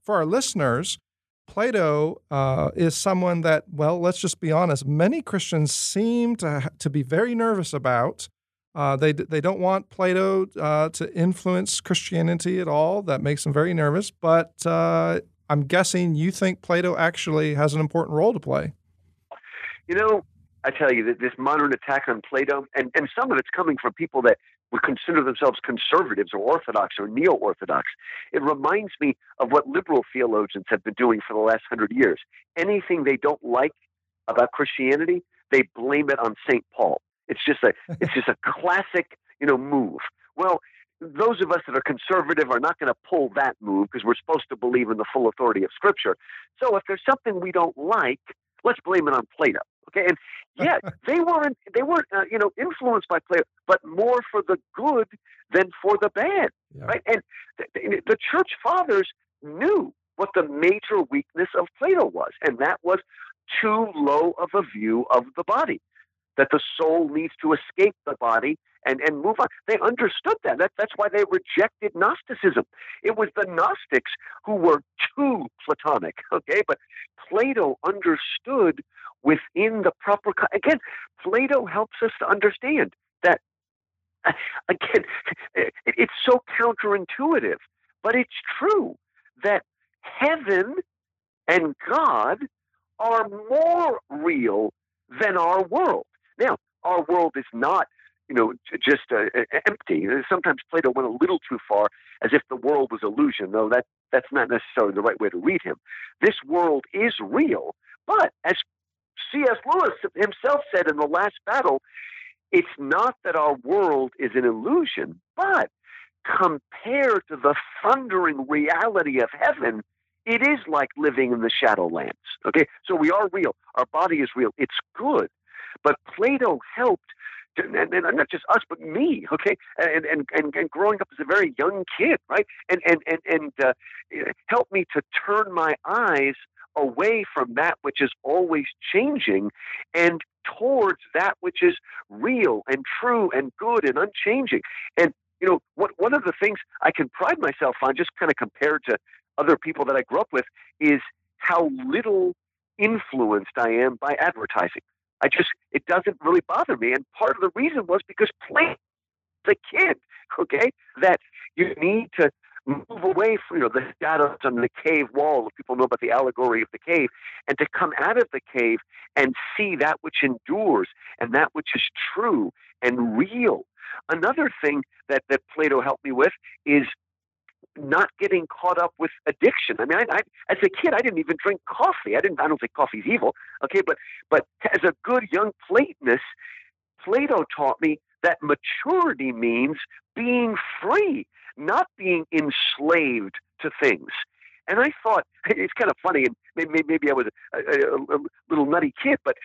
for 0.02 0.16
our 0.16 0.26
listeners, 0.26 1.00
Plato 1.48 2.22
uh, 2.32 2.72
is 2.76 2.96
someone 2.96 3.42
that, 3.42 3.66
well, 3.72 4.00
let's 4.00 4.20
just 4.20 4.40
be 4.40 4.52
honest, 4.52 4.86
many 4.86 5.22
Christians 5.22 5.72
seem 5.72 6.36
to, 6.38 6.70
to 6.80 6.90
be 6.90 7.04
very 7.04 7.36
nervous 7.36 7.74
about. 7.74 8.28
Uh, 8.74 8.96
they, 8.98 9.14
they 9.14 9.40
don't 9.40 9.60
want 9.60 9.90
Plato 9.90 10.48
uh, 10.60 10.90
to 10.90 11.14
influence 11.16 11.80
Christianity 11.80 12.60
at 12.60 12.68
all. 12.68 13.02
That 13.02 13.22
makes 13.22 13.44
them 13.44 13.54
very 13.54 13.74
nervous. 13.74 14.12
But 14.12 14.66
uh, 14.66 15.22
I'm 15.50 15.62
guessing 15.62 16.16
you 16.16 16.32
think 16.32 16.62
Plato 16.62 16.98
actually 16.98 17.56
has 17.56 17.74
an 17.74 17.80
important 17.80 18.16
role 18.16 18.34
to 18.34 18.40
play. 18.40 18.74
You 19.88 19.96
know, 19.96 20.26
I 20.66 20.72
tell 20.72 20.92
you 20.92 21.06
that 21.06 21.20
this 21.20 21.32
modern 21.38 21.72
attack 21.74 22.06
on 22.08 22.22
Plato, 22.28 22.66
and, 22.76 22.92
and 22.96 23.08
some 23.18 23.32
of 23.32 23.38
it's 23.38 23.50
coming 23.56 23.78
from 23.80 23.94
people 23.94 24.22
that 24.24 24.40
would 24.72 24.82
consider 24.82 25.24
themselves 25.24 25.60
conservatives 25.64 26.32
or 26.34 26.40
orthodox 26.40 26.96
or 27.00 27.08
neo 27.08 27.34
orthodox. 27.34 27.88
It 28.34 28.42
reminds 28.42 28.94
me 29.00 29.16
of 29.40 29.52
what 29.52 29.68
liberal 29.68 30.04
theologians 30.12 30.66
have 30.70 30.84
been 30.84 30.96
doing 30.98 31.22
for 31.26 31.34
the 31.34 31.40
last 31.40 31.64
hundred 31.70 31.92
years. 31.92 32.20
Anything 32.58 33.04
they 33.04 33.18
don't 33.18 33.44
like 33.44 33.74
about 34.28 34.52
Christianity, 34.52 35.24
they 35.52 35.64
blame 35.76 36.10
it 36.10 36.20
on 36.20 36.36
St. 36.50 36.66
Paul. 36.76 37.02
It's 37.28 37.44
just 37.46 37.64
a 37.64 37.74
it's 38.02 38.14
just 38.14 38.28
a 38.28 38.36
classic, 38.44 39.18
you 39.40 39.48
know, 39.48 39.58
move. 39.58 40.00
Well, 40.36 40.60
those 41.02 41.42
of 41.42 41.52
us 41.52 41.62
that 41.68 41.76
are 41.76 41.82
conservative 41.82 42.50
are 42.52 42.60
not 42.60 42.80
going 42.80 42.92
to 42.92 43.00
pull 43.08 43.30
that 43.36 43.56
move 43.60 43.90
because 43.92 44.06
we're 44.06 44.16
supposed 44.16 44.46
to 44.50 44.56
believe 44.56 44.90
in 44.90 44.98
the 44.98 45.06
full 45.14 45.28
authority 45.28 45.64
of 45.64 45.70
Scripture. 45.76 46.18
So 46.62 46.76
if 46.76 46.84
there's 46.88 47.02
something 47.08 47.42
we 47.42 47.52
don't 47.52 47.78
like, 47.78 48.22
let's 48.64 48.80
blame 48.84 49.08
it 49.08 49.14
on 49.14 49.28
Plato. 49.38 49.60
Okay, 49.90 50.06
and 50.08 50.18
yeah, 50.56 50.78
they 51.08 51.20
weren't 51.20 51.58
they 51.74 51.84
weren't 51.84 52.08
uh, 52.16 52.24
you 52.30 52.38
know 52.38 52.52
influenced 52.58 53.08
by 53.08 53.20
Plato, 53.20 53.44
but 53.68 53.80
more 53.86 54.22
for 54.32 54.42
the 54.48 54.58
good 54.76 55.08
than 55.54 55.70
for 55.82 55.98
the 56.02 56.10
bad, 56.10 56.50
yeah. 56.76 56.86
right? 56.86 57.02
And 57.06 57.22
the, 57.58 58.02
the 58.08 58.18
church 58.32 58.52
fathers 58.64 59.10
knew 59.44 59.94
what 60.16 60.30
the 60.34 60.44
major 60.44 61.04
weakness 61.10 61.50
of 61.58 61.68
Plato 61.78 62.06
was, 62.06 62.32
and 62.42 62.58
that 62.60 62.80
was 62.84 63.00
too 63.62 63.88
low 63.96 64.34
of 64.40 64.50
a 64.54 64.62
view 64.62 65.06
of 65.12 65.26
the 65.38 65.44
body, 65.44 65.82
that 66.38 66.48
the 66.52 66.60
soul 66.80 67.10
needs 67.10 67.34
to 67.42 67.54
escape 67.54 67.96
the 68.06 68.16
body 68.20 68.58
and, 68.86 69.02
and 69.02 69.22
move 69.22 69.36
on. 69.40 69.48
They 69.68 69.78
understood 69.84 70.38
that. 70.44 70.60
that. 70.60 70.72
That's 70.78 70.94
why 70.96 71.08
they 71.12 71.24
rejected 71.30 71.94
Gnosticism. 71.96 72.66
It 73.04 73.18
was 73.18 73.30
the 73.36 73.46
Gnostics 73.48 74.12
who 74.46 74.56
were 74.56 74.82
too 75.16 75.48
Platonic, 75.66 76.16
okay? 76.34 76.62
But 76.68 76.78
Plato 77.30 77.78
understood 77.86 78.84
within 79.26 79.84
the 79.84 79.94
proper. 80.00 80.34
Again, 80.54 80.80
Plato 81.24 81.66
helps 81.68 81.98
us 82.04 82.12
to 82.22 82.30
understand 82.30 82.94
that, 83.24 83.42
again, 84.70 85.06
it's 85.86 86.14
so 86.26 86.42
counterintuitive, 86.62 87.58
but 88.04 88.16
it's 88.16 88.36
true 88.60 88.96
that 89.44 89.64
heaven 90.02 90.76
and 91.48 91.76
God 91.90 92.40
are 93.00 93.28
more 93.30 94.00
real 94.10 94.72
than 95.22 95.38
our 95.38 95.64
world. 95.66 96.06
Now, 96.40 96.58
our 96.84 97.04
world 97.10 97.34
is 97.38 97.46
not, 97.54 97.88
you 98.30 98.36
know, 98.36 98.54
just 98.84 99.04
uh, 99.12 99.26
empty. 99.68 100.08
Sometimes 100.30 100.60
Plato 100.72 100.92
went 100.96 101.08
a 101.08 101.18
little 101.22 101.40
too 101.50 101.60
far, 101.70 101.90
as 102.24 102.32
if 102.34 102.44
the 102.50 102.58
world 102.58 102.92
was 102.92 103.02
illusion. 103.04 103.52
Though 103.52 103.70
that 103.70 103.86
that's 104.12 104.28
not 104.32 104.50
necessarily 104.50 104.96
the 104.96 105.02
right 105.04 105.20
way 105.20 105.30
to 105.30 105.38
read 105.38 105.62
him. 105.64 105.76
This 106.22 106.36
world 106.48 106.86
is 106.94 107.16
real, 107.22 107.76
but 108.08 108.32
as 108.46 108.56
C.S. 109.36 109.58
Lewis 109.66 109.94
himself 110.16 110.62
said 110.74 110.90
in 110.90 110.98
the 110.98 111.08
last 111.08 111.36
battle, 111.46 111.82
it's 112.52 112.68
not 112.80 113.16
that 113.24 113.36
our 113.36 113.56
world 113.64 114.12
is 114.18 114.32
an 114.36 114.46
illusion, 114.46 115.20
but 115.36 115.70
compared 116.26 117.22
to 117.28 117.36
the 117.36 117.56
thundering 117.84 118.48
reality 118.48 119.20
of 119.20 119.30
heaven, 119.32 119.82
it 120.26 120.42
is 120.42 120.60
like 120.68 120.90
living 120.98 121.34
in 121.34 121.42
the 121.42 121.52
shadowlands. 121.52 122.12
Okay, 122.48 122.66
so 122.88 122.96
we 122.96 123.12
are 123.12 123.30
real. 123.32 123.56
Our 123.76 123.86
body 123.92 124.18
is 124.18 124.30
real. 124.36 124.52
It's 124.58 124.76
good, 124.98 125.28
but 125.84 125.96
Plato 126.16 126.60
helped. 126.76 127.04
And, 127.58 127.74
and 127.74 128.18
not 128.18 128.30
just 128.30 128.44
us, 128.50 128.64
but 128.68 128.82
me, 128.82 129.26
okay, 129.32 129.56
and, 129.78 130.04
and 130.04 130.28
and 130.34 130.54
and 130.54 130.70
growing 130.70 131.00
up 131.00 131.08
as 131.14 131.20
a 131.22 131.26
very 131.26 131.56
young 131.58 131.86
kid, 131.98 132.18
right, 132.30 132.46
and 132.70 132.82
and 132.86 132.98
and 133.08 133.20
and 133.26 133.54
uh, 133.64 133.72
helped 134.48 134.74
me 134.74 134.84
to 134.94 135.02
turn 135.26 135.54
my 135.54 135.76
eyes 135.86 136.34
away 136.76 137.24
from 137.34 137.54
that 137.56 137.78
which 137.82 138.02
is 138.02 138.12
always 138.24 138.66
changing 138.94 139.52
and 139.94 140.22
towards 140.58 141.00
that 141.14 141.36
which 141.40 141.62
is 141.62 141.76
real 142.10 142.62
and 142.68 142.84
true 143.00 143.30
and 143.32 143.52
good 143.58 143.86
and 143.86 143.98
unchanging. 143.98 144.62
And 144.98 145.14
you 145.42 145.48
know, 145.48 145.60
what 145.76 145.92
one 145.98 146.14
of 146.14 146.24
the 146.24 146.34
things 146.40 146.60
I 146.82 146.92
can 146.92 147.10
pride 147.10 147.40
myself 147.40 147.76
on, 147.82 147.96
just 147.96 148.10
kind 148.18 148.32
of 148.32 148.36
compared 148.38 148.84
to 148.86 148.98
other 149.38 149.58
people 149.58 149.86
that 149.86 149.96
I 149.96 150.02
grew 150.04 150.20
up 150.20 150.30
with 150.32 150.46
is 150.80 151.02
how 151.38 151.70
little 151.86 152.34
influenced 152.78 153.52
I 153.58 153.70
am 153.70 153.96
by 153.96 154.16
advertising. 154.20 154.82
I 155.22 155.28
just 155.28 155.50
it 155.72 155.86
doesn't 155.86 156.18
really 156.22 156.42
bother 156.48 156.78
me, 156.78 156.94
and 156.94 157.06
part 157.18 157.36
of 157.36 157.42
the 157.42 157.52
reason 157.56 157.86
was 157.88 158.02
because 158.08 158.30
playing 158.48 158.76
the 159.46 159.56
kid, 159.72 159.98
okay, 160.40 160.72
that 161.02 161.20
you 161.56 161.74
need 161.76 162.10
to 162.20 162.32
move 162.66 163.04
away 163.04 163.38
from 163.48 163.58
you 163.58 163.64
know 163.64 163.70
the 163.74 163.86
shadows 164.02 164.38
on 164.44 164.56
the 164.56 164.70
cave 164.84 165.08
wall. 165.14 165.50
People 165.56 165.76
know 165.76 165.84
about 165.84 166.02
the 166.02 166.12
allegory 166.12 166.62
of 166.62 166.68
the 166.72 166.80
cave, 166.80 167.10
and 167.48 167.58
to 167.58 167.66
come 167.78 167.92
out 168.00 168.18
of 168.18 168.28
the 168.34 168.42
cave 168.56 168.80
and 169.16 169.34
see 169.56 169.76
that 169.76 169.98
which 170.02 170.18
endures 170.24 170.88
and 171.20 171.34
that 171.34 171.50
which 171.54 171.70
is 171.76 171.84
true 172.14 172.52
and 172.82 173.18
real. 173.18 173.66
Another 174.10 174.50
thing 174.64 174.84
that 175.10 175.24
that 175.30 175.42
Plato 175.54 175.82
helped 175.82 176.04
me 176.04 176.12
with 176.12 176.34
is 176.66 176.86
not 177.78 178.10
getting 178.20 178.48
caught 178.48 178.80
up 178.80 178.94
with 178.98 179.12
addiction. 179.28 179.76
I 179.80 179.86
mean, 179.86 179.98
I, 179.98 180.16
I, 180.16 180.20
as 180.50 180.58
a 180.64 180.70
kid, 180.70 180.94
I 180.94 181.02
didn't 181.02 181.20
even 181.20 181.36
drink 181.44 181.62
coffee. 181.68 182.16
I 182.16 182.22
didn't. 182.22 182.40
I 182.40 182.48
don't 182.48 182.60
think 182.60 182.74
coffee's 182.74 183.06
evil. 183.06 183.36
Okay, 183.64 183.82
but 183.86 183.98
but 184.30 184.46
as 184.74 184.84
a 184.84 184.94
good 185.04 185.26
young 185.32 185.52
Platonist, 185.68 186.24
Plato 187.04 187.44
taught 187.56 187.82
me 187.82 188.00
that 188.24 188.38
maturity 188.42 189.32
means 189.32 189.78
being 190.16 190.56
free, 190.82 191.28
not 191.58 191.88
being 191.98 192.26
enslaved 192.32 193.36
to 193.62 193.70
things. 193.82 194.10
And 194.68 194.80
I 194.80 194.92
thought 195.04 195.26
it's 195.48 195.74
kind 195.74 195.90
of 195.90 195.98
funny, 196.02 196.26
and 196.26 196.36
maybe, 196.56 196.84
maybe 196.88 197.10
I 197.10 197.14
was 197.14 197.28
a, 197.54 197.58
a, 197.58 198.16
a 198.16 198.20
little 198.50 198.66
nutty 198.66 198.94
kid, 199.02 199.18
but 199.24 199.36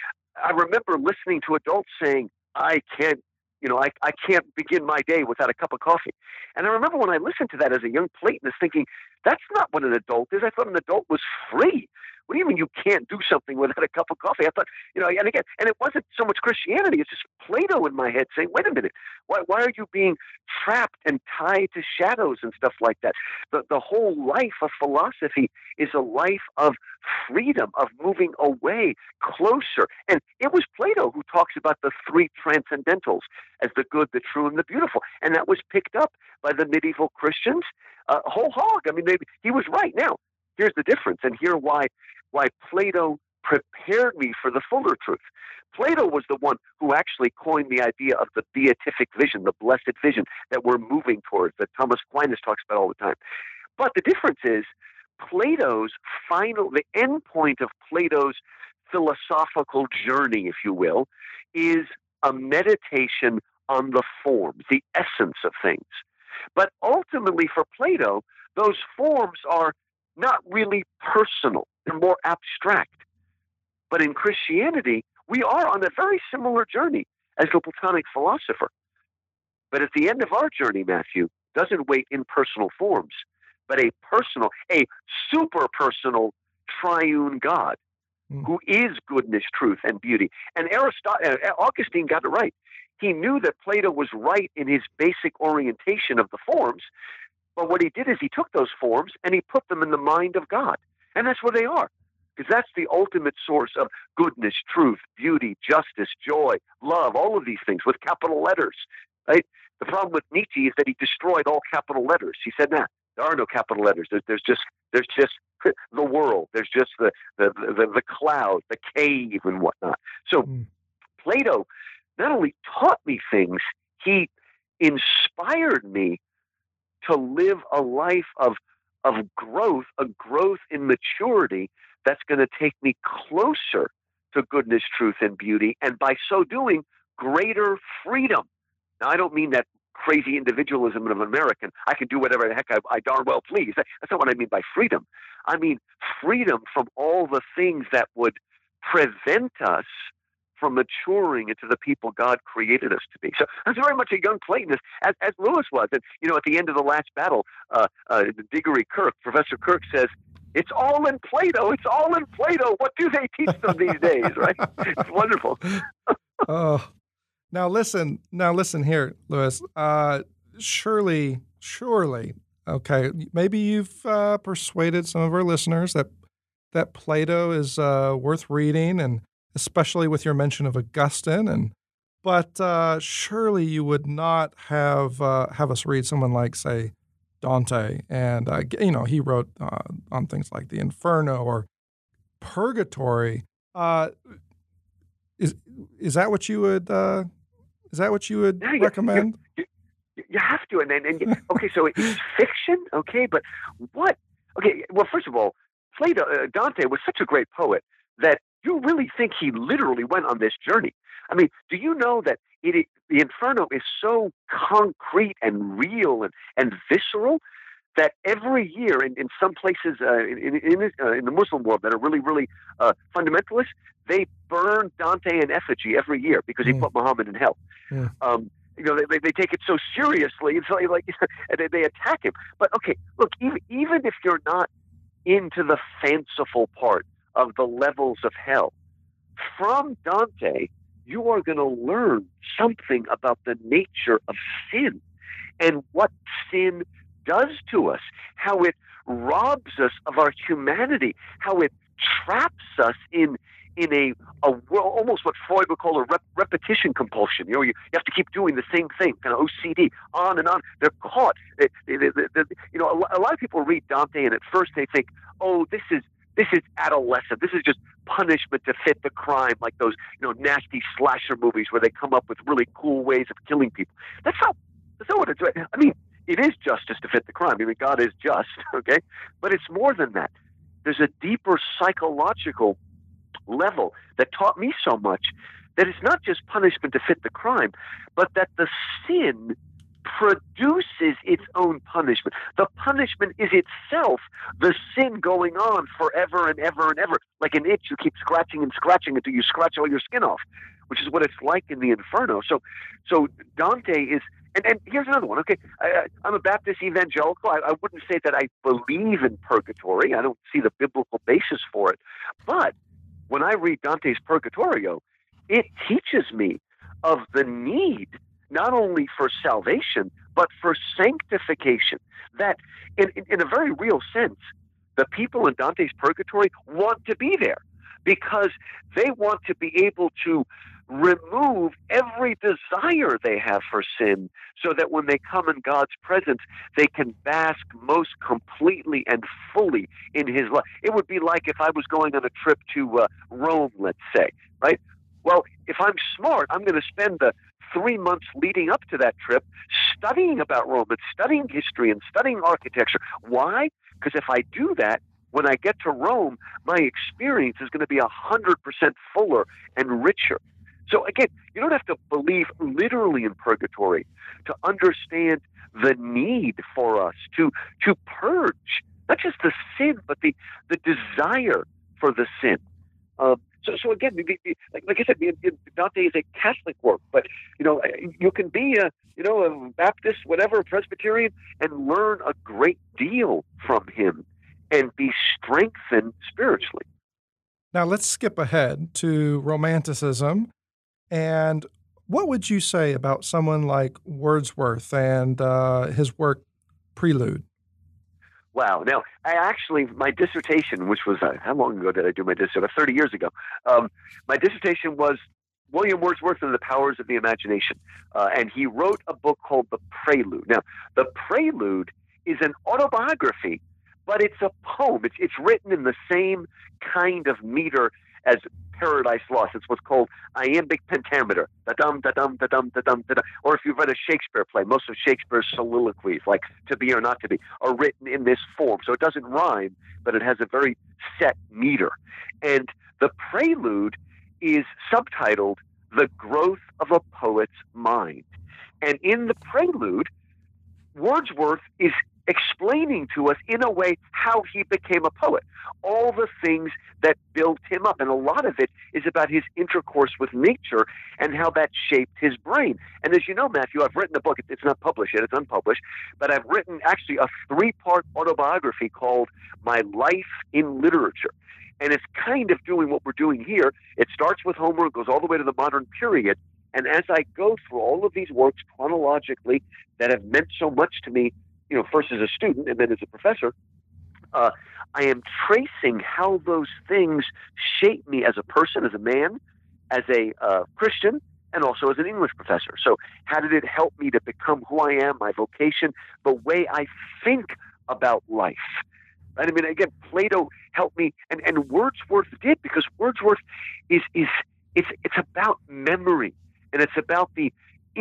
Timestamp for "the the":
23.50-23.80, 116.98-117.52, 117.36-117.86, 117.54-118.02, 370.20-370.78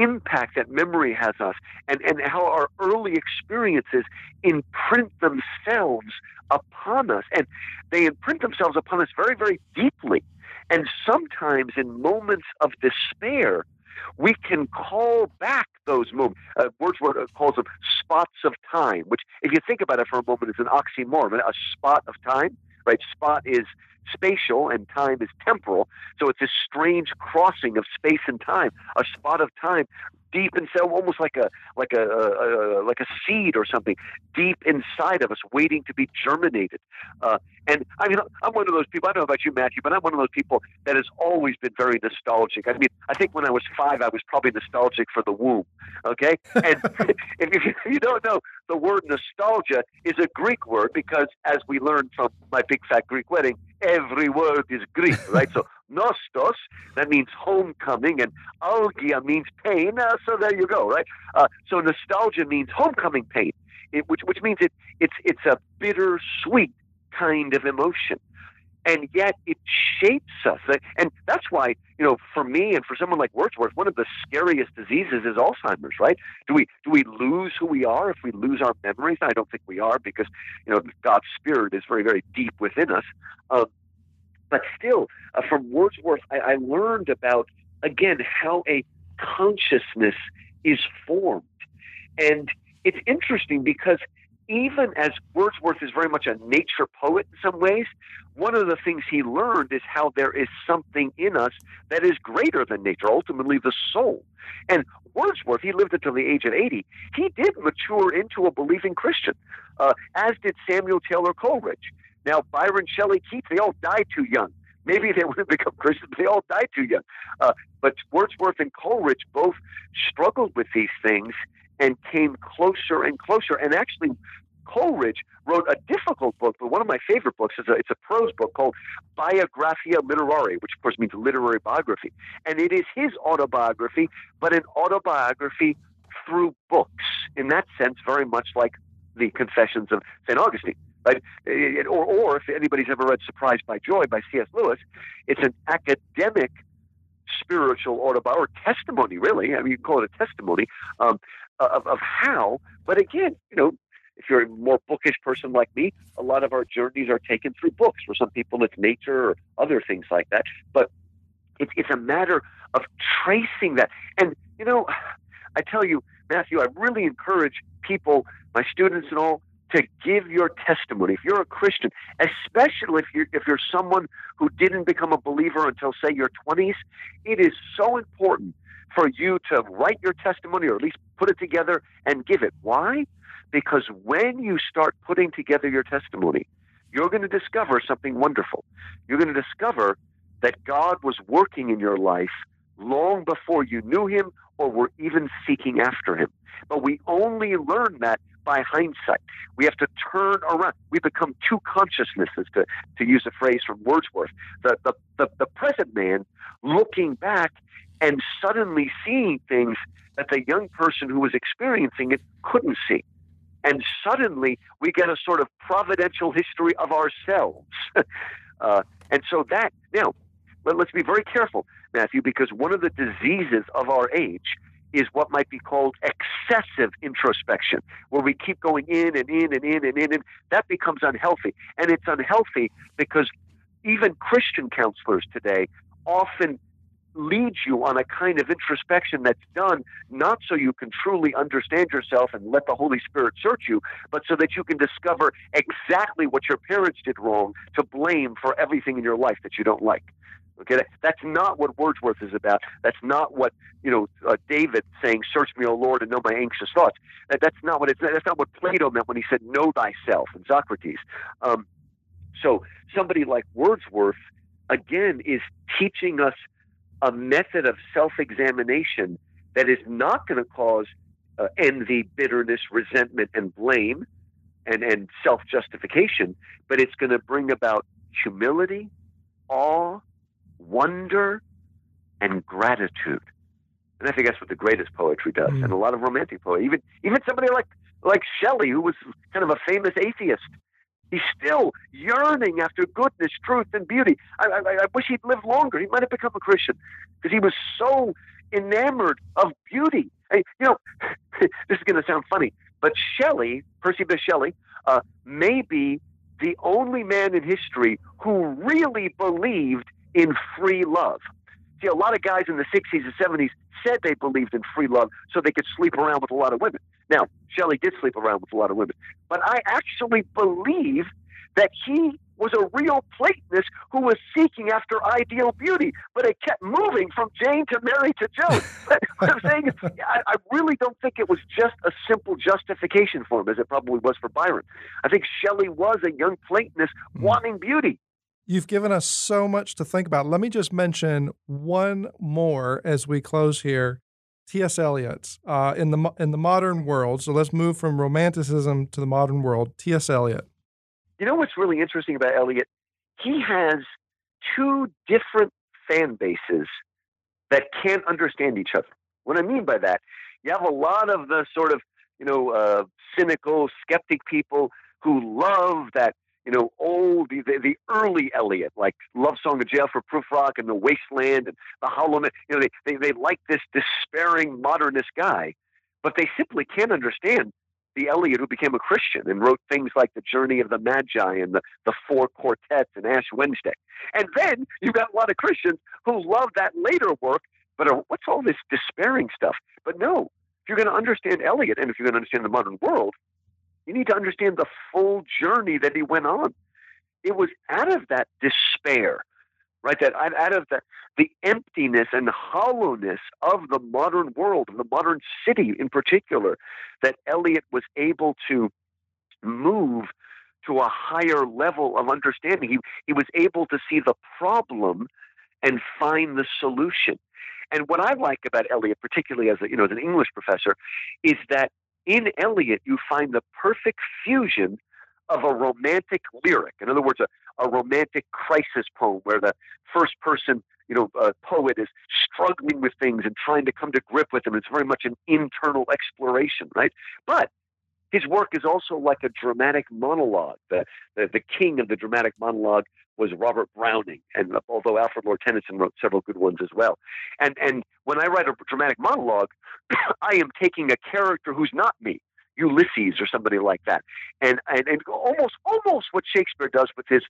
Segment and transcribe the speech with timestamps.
[0.02, 1.56] impact that memory has us
[1.88, 4.04] and, and how our early experiences
[4.44, 6.08] imprint themselves
[6.52, 7.24] upon us.
[7.36, 7.46] And
[7.92, 10.24] they imprint themselves upon us very, very deeply.
[10.70, 13.66] And sometimes in moments of despair,
[14.18, 16.40] we can call back those moments.
[16.58, 17.66] Uh, Wordsworth calls them
[18.00, 21.34] spots of time, which, if you think about it for a moment, is an oxymoron.
[21.40, 22.58] A spot of time,
[22.90, 23.00] right?
[23.12, 23.66] Spot is
[24.12, 25.88] spatial and time is temporal.
[26.20, 29.86] So it's this strange crossing of space and time, a spot of time
[30.32, 33.96] deep inside, almost like a like a, a, a, like a seed or something
[34.36, 36.80] deep inside of us, waiting to be germinated.
[37.22, 39.10] Uh, and I mean, I'm one of those people.
[39.10, 41.56] I don't know about you, Matthew, but I'm one of those people that has always
[41.58, 42.68] been very nostalgic.
[42.68, 45.66] I mean, I think when I was five, I was probably nostalgic for the womb.
[46.06, 46.82] Okay, and
[47.40, 52.10] if you don't know, the word nostalgia is a Greek word because, as we learned
[52.16, 55.50] from my big fat Greek wedding, every word is Greek, right?
[55.54, 56.54] so nostos,
[56.96, 60.00] that means homecoming, and algia means pain.
[60.00, 61.06] Uh, so there you go, right?
[61.34, 63.52] Uh, so nostalgia means homecoming pain,
[63.92, 66.72] it, which which means it it's it's a bitter sweet
[67.12, 68.20] kind of emotion
[68.86, 69.58] and yet it
[70.00, 70.60] shapes us.
[70.98, 74.06] And that's why, you know, for me and for someone like Wordsworth, one of the
[74.22, 76.18] scariest diseases is Alzheimer's, right?
[76.48, 79.18] Do we do we lose who we are if we lose our memories?
[79.22, 80.28] I don't think we are because,
[80.66, 83.04] you know, God's spirit is very, very deep within us.
[83.50, 83.66] Uh,
[84.50, 87.48] but still, uh, from Wordsworth, I, I learned about,
[87.84, 88.84] again, how a
[89.18, 90.16] consciousness
[90.64, 91.44] is formed.
[92.18, 92.50] And
[92.84, 94.00] it's interesting because
[94.50, 97.86] even as Wordsworth is very much a nature poet in some ways,
[98.34, 101.52] one of the things he learned is how there is something in us
[101.90, 104.24] that is greater than nature, ultimately the soul.
[104.68, 106.86] And Wordsworth, he lived until the age of 80.
[107.16, 109.36] He did mature into a believing Christian,
[109.80, 111.94] uh, as did Samuel Taylor Coleridge.
[112.26, 114.52] Now, Byron Shelley Keats, they all died too young.
[114.86, 117.04] Maybe they would have become Christians, but they all died too young.
[117.40, 119.56] Uh, but Wordsworth and Coleridge both
[120.10, 121.34] struggled with these things
[121.80, 123.56] and came closer and closer.
[123.56, 124.10] And actually,
[124.66, 127.96] Coleridge wrote a difficult book, but one of my favorite books is a, it's a
[127.96, 128.76] prose book called
[129.18, 132.14] Biographia Literaria, which of course means literary biography.
[132.46, 134.10] And it is his autobiography,
[134.40, 135.76] but an autobiography
[136.26, 137.04] through books.
[137.36, 138.74] In that sense, very much like
[139.16, 140.38] the Confessions of St.
[140.38, 140.76] Augustine.
[141.06, 141.22] Right?
[141.88, 144.48] Or, or if anybody's ever read Surprised by Joy by C.S.
[144.54, 144.80] Lewis,
[145.28, 146.52] it's an academic
[147.42, 149.56] spiritual autobiography, or testimony, really.
[149.56, 150.68] I mean, you call it a testimony
[151.00, 151.20] um,
[151.60, 152.62] Uh, of, of how.
[152.86, 153.74] But again, you know,
[154.16, 157.54] if you're a more bookish person like me, a lot of our journeys are taken
[157.60, 158.02] through books.
[158.06, 160.44] For some people, it's nature or other things like that.
[160.72, 160.90] But
[161.60, 162.44] it, it's a matter
[162.74, 162.84] of
[163.26, 163.90] tracing that.
[164.18, 164.86] And, you know,
[165.58, 169.42] I tell you, Matthew, I really encourage people, my students and all,
[169.74, 171.14] to give your testimony.
[171.16, 174.08] If you're a Christian, especially if you're, if you're someone
[174.38, 176.76] who didn't become a believer until, say, your 20s,
[177.26, 178.56] it is so important
[178.96, 182.54] for you to write your testimony or at least put it together and give it.
[182.62, 183.06] Why?
[183.52, 186.48] Because when you start putting together your testimony,
[186.92, 188.64] you're going to discover something wonderful.
[189.08, 189.98] You're going to discover
[190.42, 192.30] that God was working in your life
[192.78, 196.32] long before you knew him or were even seeking after him.
[196.68, 199.22] But we only learn that by hindsight.
[199.58, 200.74] We have to turn around.
[200.90, 202.66] We become two consciousnesses, to,
[202.98, 204.32] to use a phrase from Wordsworth.
[204.64, 206.26] The, the, the, the present man
[206.64, 207.52] looking back
[208.02, 209.78] and suddenly seeing things
[210.16, 213.04] that the young person who was experiencing it couldn't see.
[213.64, 217.68] And suddenly we get a sort of providential history of ourselves.
[218.62, 220.14] Uh, and so that now,
[220.66, 224.58] let, let's be very careful, Matthew, because one of the diseases of our age
[224.92, 227.80] is what might be called excessive introspection,
[228.10, 231.54] where we keep going in and in and in and in, and that becomes unhealthy.
[231.78, 233.30] And it's unhealthy because
[233.84, 235.68] even Christian counselors today
[236.06, 236.60] often
[237.16, 241.88] lead you on a kind of introspection that's done not so you can truly understand
[241.92, 243.82] yourself and let the Holy Spirit search you,
[244.12, 248.60] but so that you can discover exactly what your parents did wrong to blame for
[248.60, 250.04] everything in your life that you don't like.
[250.62, 252.62] Okay, that, that's not what Wordsworth is about.
[252.84, 256.34] That's not what you know uh, David saying, "Search me, O Lord, and know my
[256.34, 256.98] anxious thoughts."
[257.30, 258.00] That, that's not what it's.
[258.02, 260.98] That's not what Plato meant when he said, "Know thyself," and Socrates.
[261.42, 261.66] Um,
[262.44, 264.18] so somebody like Wordsworth,
[264.70, 265.42] again, is
[265.80, 266.34] teaching us
[267.02, 269.18] a method of self-examination
[269.56, 270.86] that is not going to cause
[271.38, 274.06] uh, envy, bitterness, resentment, and blame,
[274.66, 276.36] and and self-justification,
[276.68, 277.86] but it's going to bring about
[278.24, 278.90] humility,
[279.48, 280.00] awe
[280.60, 281.42] wonder
[282.22, 283.24] and gratitude.
[284.00, 285.64] And I think that's what the greatest poetry does, mm.
[285.64, 286.66] and a lot of romantic poetry.
[286.66, 287.68] Even even somebody like
[288.04, 288.96] like Shelley, who was
[289.34, 290.44] kind of a famous atheist,
[291.12, 294.18] he's still yearning after goodness, truth, and beauty.
[294.40, 295.80] I, I, I wish he'd lived longer.
[295.80, 296.78] He might have become a Christian
[297.22, 298.14] because he was so
[298.52, 300.12] enamored of beauty.
[300.34, 300.78] You know,
[301.40, 304.54] this is going to sound funny, but Shelley, Percy Bysshe Shelley,
[304.86, 306.00] uh, may be
[306.40, 311.22] the only man in history who really believed in free love.
[311.82, 313.50] See, a lot of guys in the 60s and 70s
[313.86, 316.62] said they believed in free love so they could sleep around with a lot of
[316.62, 316.82] women.
[317.10, 318.96] Now, Shelley did sleep around with a lot of women,
[319.30, 321.06] but I actually believe
[321.56, 326.62] that he was a real Platonist who was seeking after ideal beauty, but it kept
[326.62, 328.62] moving from Jane to Mary to Joan.
[329.20, 333.26] what I'm saying is, I, I really don't think it was just a simple justification
[333.28, 334.64] for him, as it probably was for Byron.
[335.04, 337.22] I think Shelley was a young Platonist mm.
[337.22, 338.00] wanting beauty.
[338.52, 340.26] You've given us so much to think about.
[340.26, 344.02] Let me just mention one more as we close here.
[344.48, 344.80] T.S.
[344.80, 347.22] Eliot uh, in the in the modern world.
[347.22, 349.78] So let's move from romanticism to the modern world.
[349.78, 350.10] T.S.
[350.10, 350.48] Eliot.
[351.20, 352.68] You know what's really interesting about Eliot?
[353.24, 353.84] He has
[354.56, 355.54] two different
[355.88, 356.68] fan bases
[357.52, 358.88] that can't understand each other.
[359.26, 360.02] What I mean by that,
[360.42, 361.82] you have a lot of the sort of
[362.20, 362.86] you know uh,
[363.16, 364.72] cynical, skeptic people
[365.04, 366.16] who love that
[366.46, 369.80] you know, old, the, the early Eliot, like Love Song of J.
[369.80, 372.32] Alfred Prufrock and The Wasteland and The Hollow Man.
[372.50, 375.54] You know, they, they, they like this despairing modernist guy,
[376.02, 377.52] but they simply can't understand
[377.96, 381.36] the Eliot who became a Christian and wrote things like The Journey of the Magi
[381.36, 383.74] and the, the Four Quartets and Ash Wednesday.
[384.14, 387.44] And then you've got a lot of Christians who love that later work,
[387.78, 389.56] but are, what's all this despairing stuff?
[389.84, 390.30] But no,
[390.64, 393.16] if you're going to understand Eliot and if you're going to understand the modern world,
[393.90, 396.54] you need to understand the full journey that he went on.
[397.24, 399.26] It was out of that despair,
[399.82, 400.00] right?
[400.00, 400.82] That out of the,
[401.18, 406.60] the emptiness and hollowness of the modern world, the modern city in particular,
[407.02, 408.70] that Eliot was able to
[409.42, 410.06] move
[410.68, 412.70] to a higher level of understanding.
[412.70, 412.78] He,
[413.08, 415.08] he was able to see the problem
[415.64, 417.18] and find the solution.
[417.72, 420.76] And what I like about Eliot, particularly as a, you know as an English professor,
[421.24, 421.72] is that
[422.10, 424.80] in Eliot, you find the perfect fusion
[425.30, 426.74] of a romantic lyric.
[426.82, 427.28] In other words, a,
[427.64, 429.54] a romantic crisis poem where the
[429.94, 431.88] first person, you know, uh, poet is
[432.26, 434.56] struggling with things and trying to come to grip with them.
[434.56, 436.92] It's very much an internal exploration, right?
[437.28, 437.52] But
[438.12, 440.58] his work is also like a dramatic monologue.
[440.72, 440.86] The,
[441.16, 442.86] the, the king of the dramatic monologue
[443.20, 446.98] was Robert Browning, and although Alfred Lord Tennyson wrote several good ones as well.
[447.40, 449.50] And and when I write a dramatic monologue,
[450.22, 452.22] I am taking a character who's not me,
[452.58, 454.04] Ulysses or somebody like that,
[454.42, 457.22] and and, and almost almost what Shakespeare does with his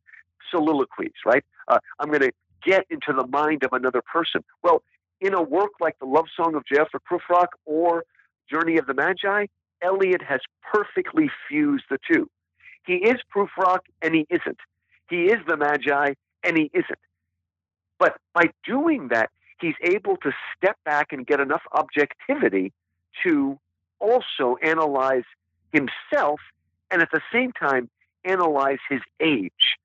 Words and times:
soliloquies, 0.52 1.12
right? 1.26 1.44
Uh, 1.68 1.80
I'm 2.00 2.10
going 2.10 2.22
to 2.22 2.32
get 2.66 2.86
into 2.90 3.14
the 3.14 3.28
mind 3.28 3.64
of 3.64 3.74
another 3.74 4.02
person. 4.02 4.44
Well, 4.64 4.84
in 5.22 5.34
a 5.34 5.42
work 5.42 5.72
like 5.80 5.98
the 6.00 6.06
Love 6.06 6.26
Song 6.36 6.56
of 6.56 6.64
J.F. 6.66 6.90
Prufrock 7.10 7.48
or 7.66 8.06
Journey 8.50 8.78
of 8.78 8.88
the 8.88 8.94
Magi, 8.94 9.46
Eliot 9.82 10.22
has 10.22 10.40
perfectly 10.72 11.30
fused 11.48 11.86
the 11.90 11.98
two. 12.10 12.30
He 12.86 12.96
is 12.96 13.18
Prufrock 13.34 13.82
and 14.02 14.16
he 14.16 14.26
isn't. 14.30 14.58
He 15.10 15.26
is 15.26 15.39
the 15.47 15.57
Magi 15.57 16.14
and 16.43 16.57
he 16.57 16.70
isn't. 16.74 16.99
But 17.97 18.18
by 18.34 18.51
doing 18.66 19.10
that, 19.10 19.30
he's 19.60 19.76
able 19.82 20.18
to 20.18 20.32
step 20.55 20.78
back 20.86 21.12
and 21.12 21.26
get 21.26 21.39
enough 21.39 21.64
objectivity 21.74 22.72
to 23.24 23.60
also 23.99 24.57
analyze 24.62 25.26
himself 25.74 26.39
and 26.89 27.01
at 27.01 27.12
the 27.12 27.22
same 27.32 27.51
time 27.51 27.89
analyze 28.24 28.80
his 28.89 29.01
age. 29.20 29.78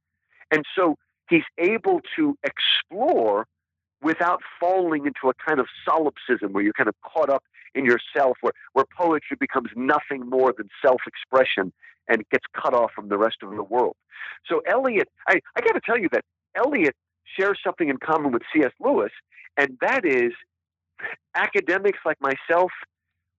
And 0.51 0.65
so 0.77 0.97
he's 1.29 1.45
able 1.59 2.01
to 2.17 2.37
explore 2.45 3.47
without 4.03 4.43
falling 4.61 5.07
into 5.07 5.29
a 5.29 5.35
kind 5.35 5.59
of 5.59 5.67
solipsism 5.85 6.53
where 6.53 6.63
you're 6.63 6.75
kind 6.75 6.89
of 6.89 6.95
caught 7.03 7.31
up 7.31 7.43
in 7.75 7.85
yourself, 7.85 8.37
where, 8.41 8.53
where 8.73 8.85
poetry 8.97 9.37
becomes 9.39 9.71
nothing 9.77 10.29
more 10.29 10.55
than 10.57 10.69
self 10.85 11.03
expression 11.07 11.73
and 12.09 12.29
gets 12.31 12.45
cut 12.55 12.75
off 12.75 12.93
from 12.95 13.09
the 13.09 13.19
rest 13.19 13.37
of 13.43 13.51
the 13.51 13.63
world. 13.63 13.97
So 14.47 14.61
Eliot, 14.61 15.09
I, 15.29 15.41
I 15.57 15.61
got 15.61 15.73
to 15.73 15.81
tell 15.85 15.99
you 15.99 16.09
that 16.13 16.25
Eliot 16.55 16.95
shares 17.25 17.59
something 17.65 17.89
in 17.89 17.97
common 17.97 18.33
with 18.33 18.43
C.S. 18.53 18.73
Lewis, 18.81 19.11
and 19.57 19.79
that 19.81 20.05
is 20.05 20.33
academics 21.35 21.99
like 22.05 22.19
myself. 22.21 22.71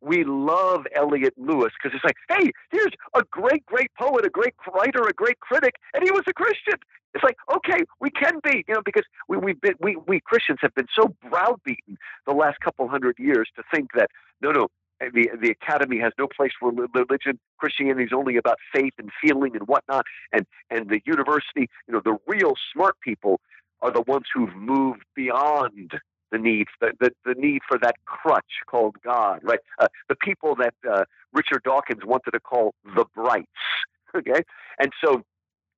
We 0.01 0.23
love 0.23 0.85
Eliot 0.95 1.33
Lewis 1.37 1.71
because 1.81 1.95
it's 1.95 2.03
like, 2.03 2.17
hey, 2.29 2.51
here's 2.71 2.91
a 3.15 3.23
great, 3.31 3.65
great 3.65 3.89
poet, 3.99 4.25
a 4.25 4.29
great 4.29 4.53
writer, 4.73 5.07
a 5.07 5.13
great 5.13 5.39
critic, 5.39 5.75
and 5.93 6.03
he 6.03 6.11
was 6.11 6.23
a 6.27 6.33
Christian. 6.33 6.75
It's 7.15 7.23
like, 7.23 7.37
okay, 7.55 7.85
we 8.01 8.11
can 8.11 8.39
be, 8.43 8.65
you 8.67 8.73
know, 8.73 8.81
because 8.83 9.05
we 9.29 9.37
we've 9.37 9.59
been 9.61 9.75
we 9.79 9.95
we 10.05 10.19
Christians 10.19 10.59
have 10.61 10.75
been 10.75 10.87
so 10.93 11.15
browbeaten 11.29 11.97
the 12.27 12.33
last 12.33 12.59
couple 12.59 12.87
hundred 12.89 13.17
years 13.17 13.47
to 13.55 13.63
think 13.73 13.91
that 13.95 14.09
no, 14.41 14.51
no, 14.51 14.67
the 14.99 15.29
the 15.41 15.49
academy 15.49 15.97
has 15.99 16.11
no 16.19 16.27
place 16.27 16.51
for 16.59 16.71
religion. 16.71 17.39
Christianity 17.57 18.03
is 18.03 18.11
only 18.13 18.35
about 18.35 18.57
faith 18.73 18.93
and 18.97 19.09
feeling 19.21 19.55
and 19.55 19.65
whatnot. 19.65 20.05
And 20.33 20.45
and 20.69 20.89
the 20.89 20.99
university, 21.05 21.69
you 21.87 21.93
know, 21.93 22.01
the 22.03 22.17
real 22.27 22.53
smart 22.73 22.99
people 22.99 23.39
are 23.81 23.91
the 23.91 24.01
ones 24.01 24.25
who've 24.33 24.55
moved 24.55 25.03
beyond 25.15 25.93
the 26.33 26.37
need 26.37 26.67
the, 26.81 26.91
the, 26.99 27.11
the 27.23 27.35
need 27.35 27.61
for 27.65 27.77
that 27.77 27.95
crutch 28.05 28.43
called 28.69 28.97
God, 29.05 29.39
right? 29.41 29.59
Uh, 29.79 29.87
the 30.09 30.15
people 30.15 30.55
that 30.55 30.73
uh, 30.89 31.05
Richard 31.31 31.63
Dawkins 31.63 32.01
wanted 32.03 32.31
to 32.31 32.41
call 32.41 32.73
the 32.83 33.05
brights, 33.15 33.47
okay? 34.15 34.41
And 34.79 34.91
so, 35.01 35.23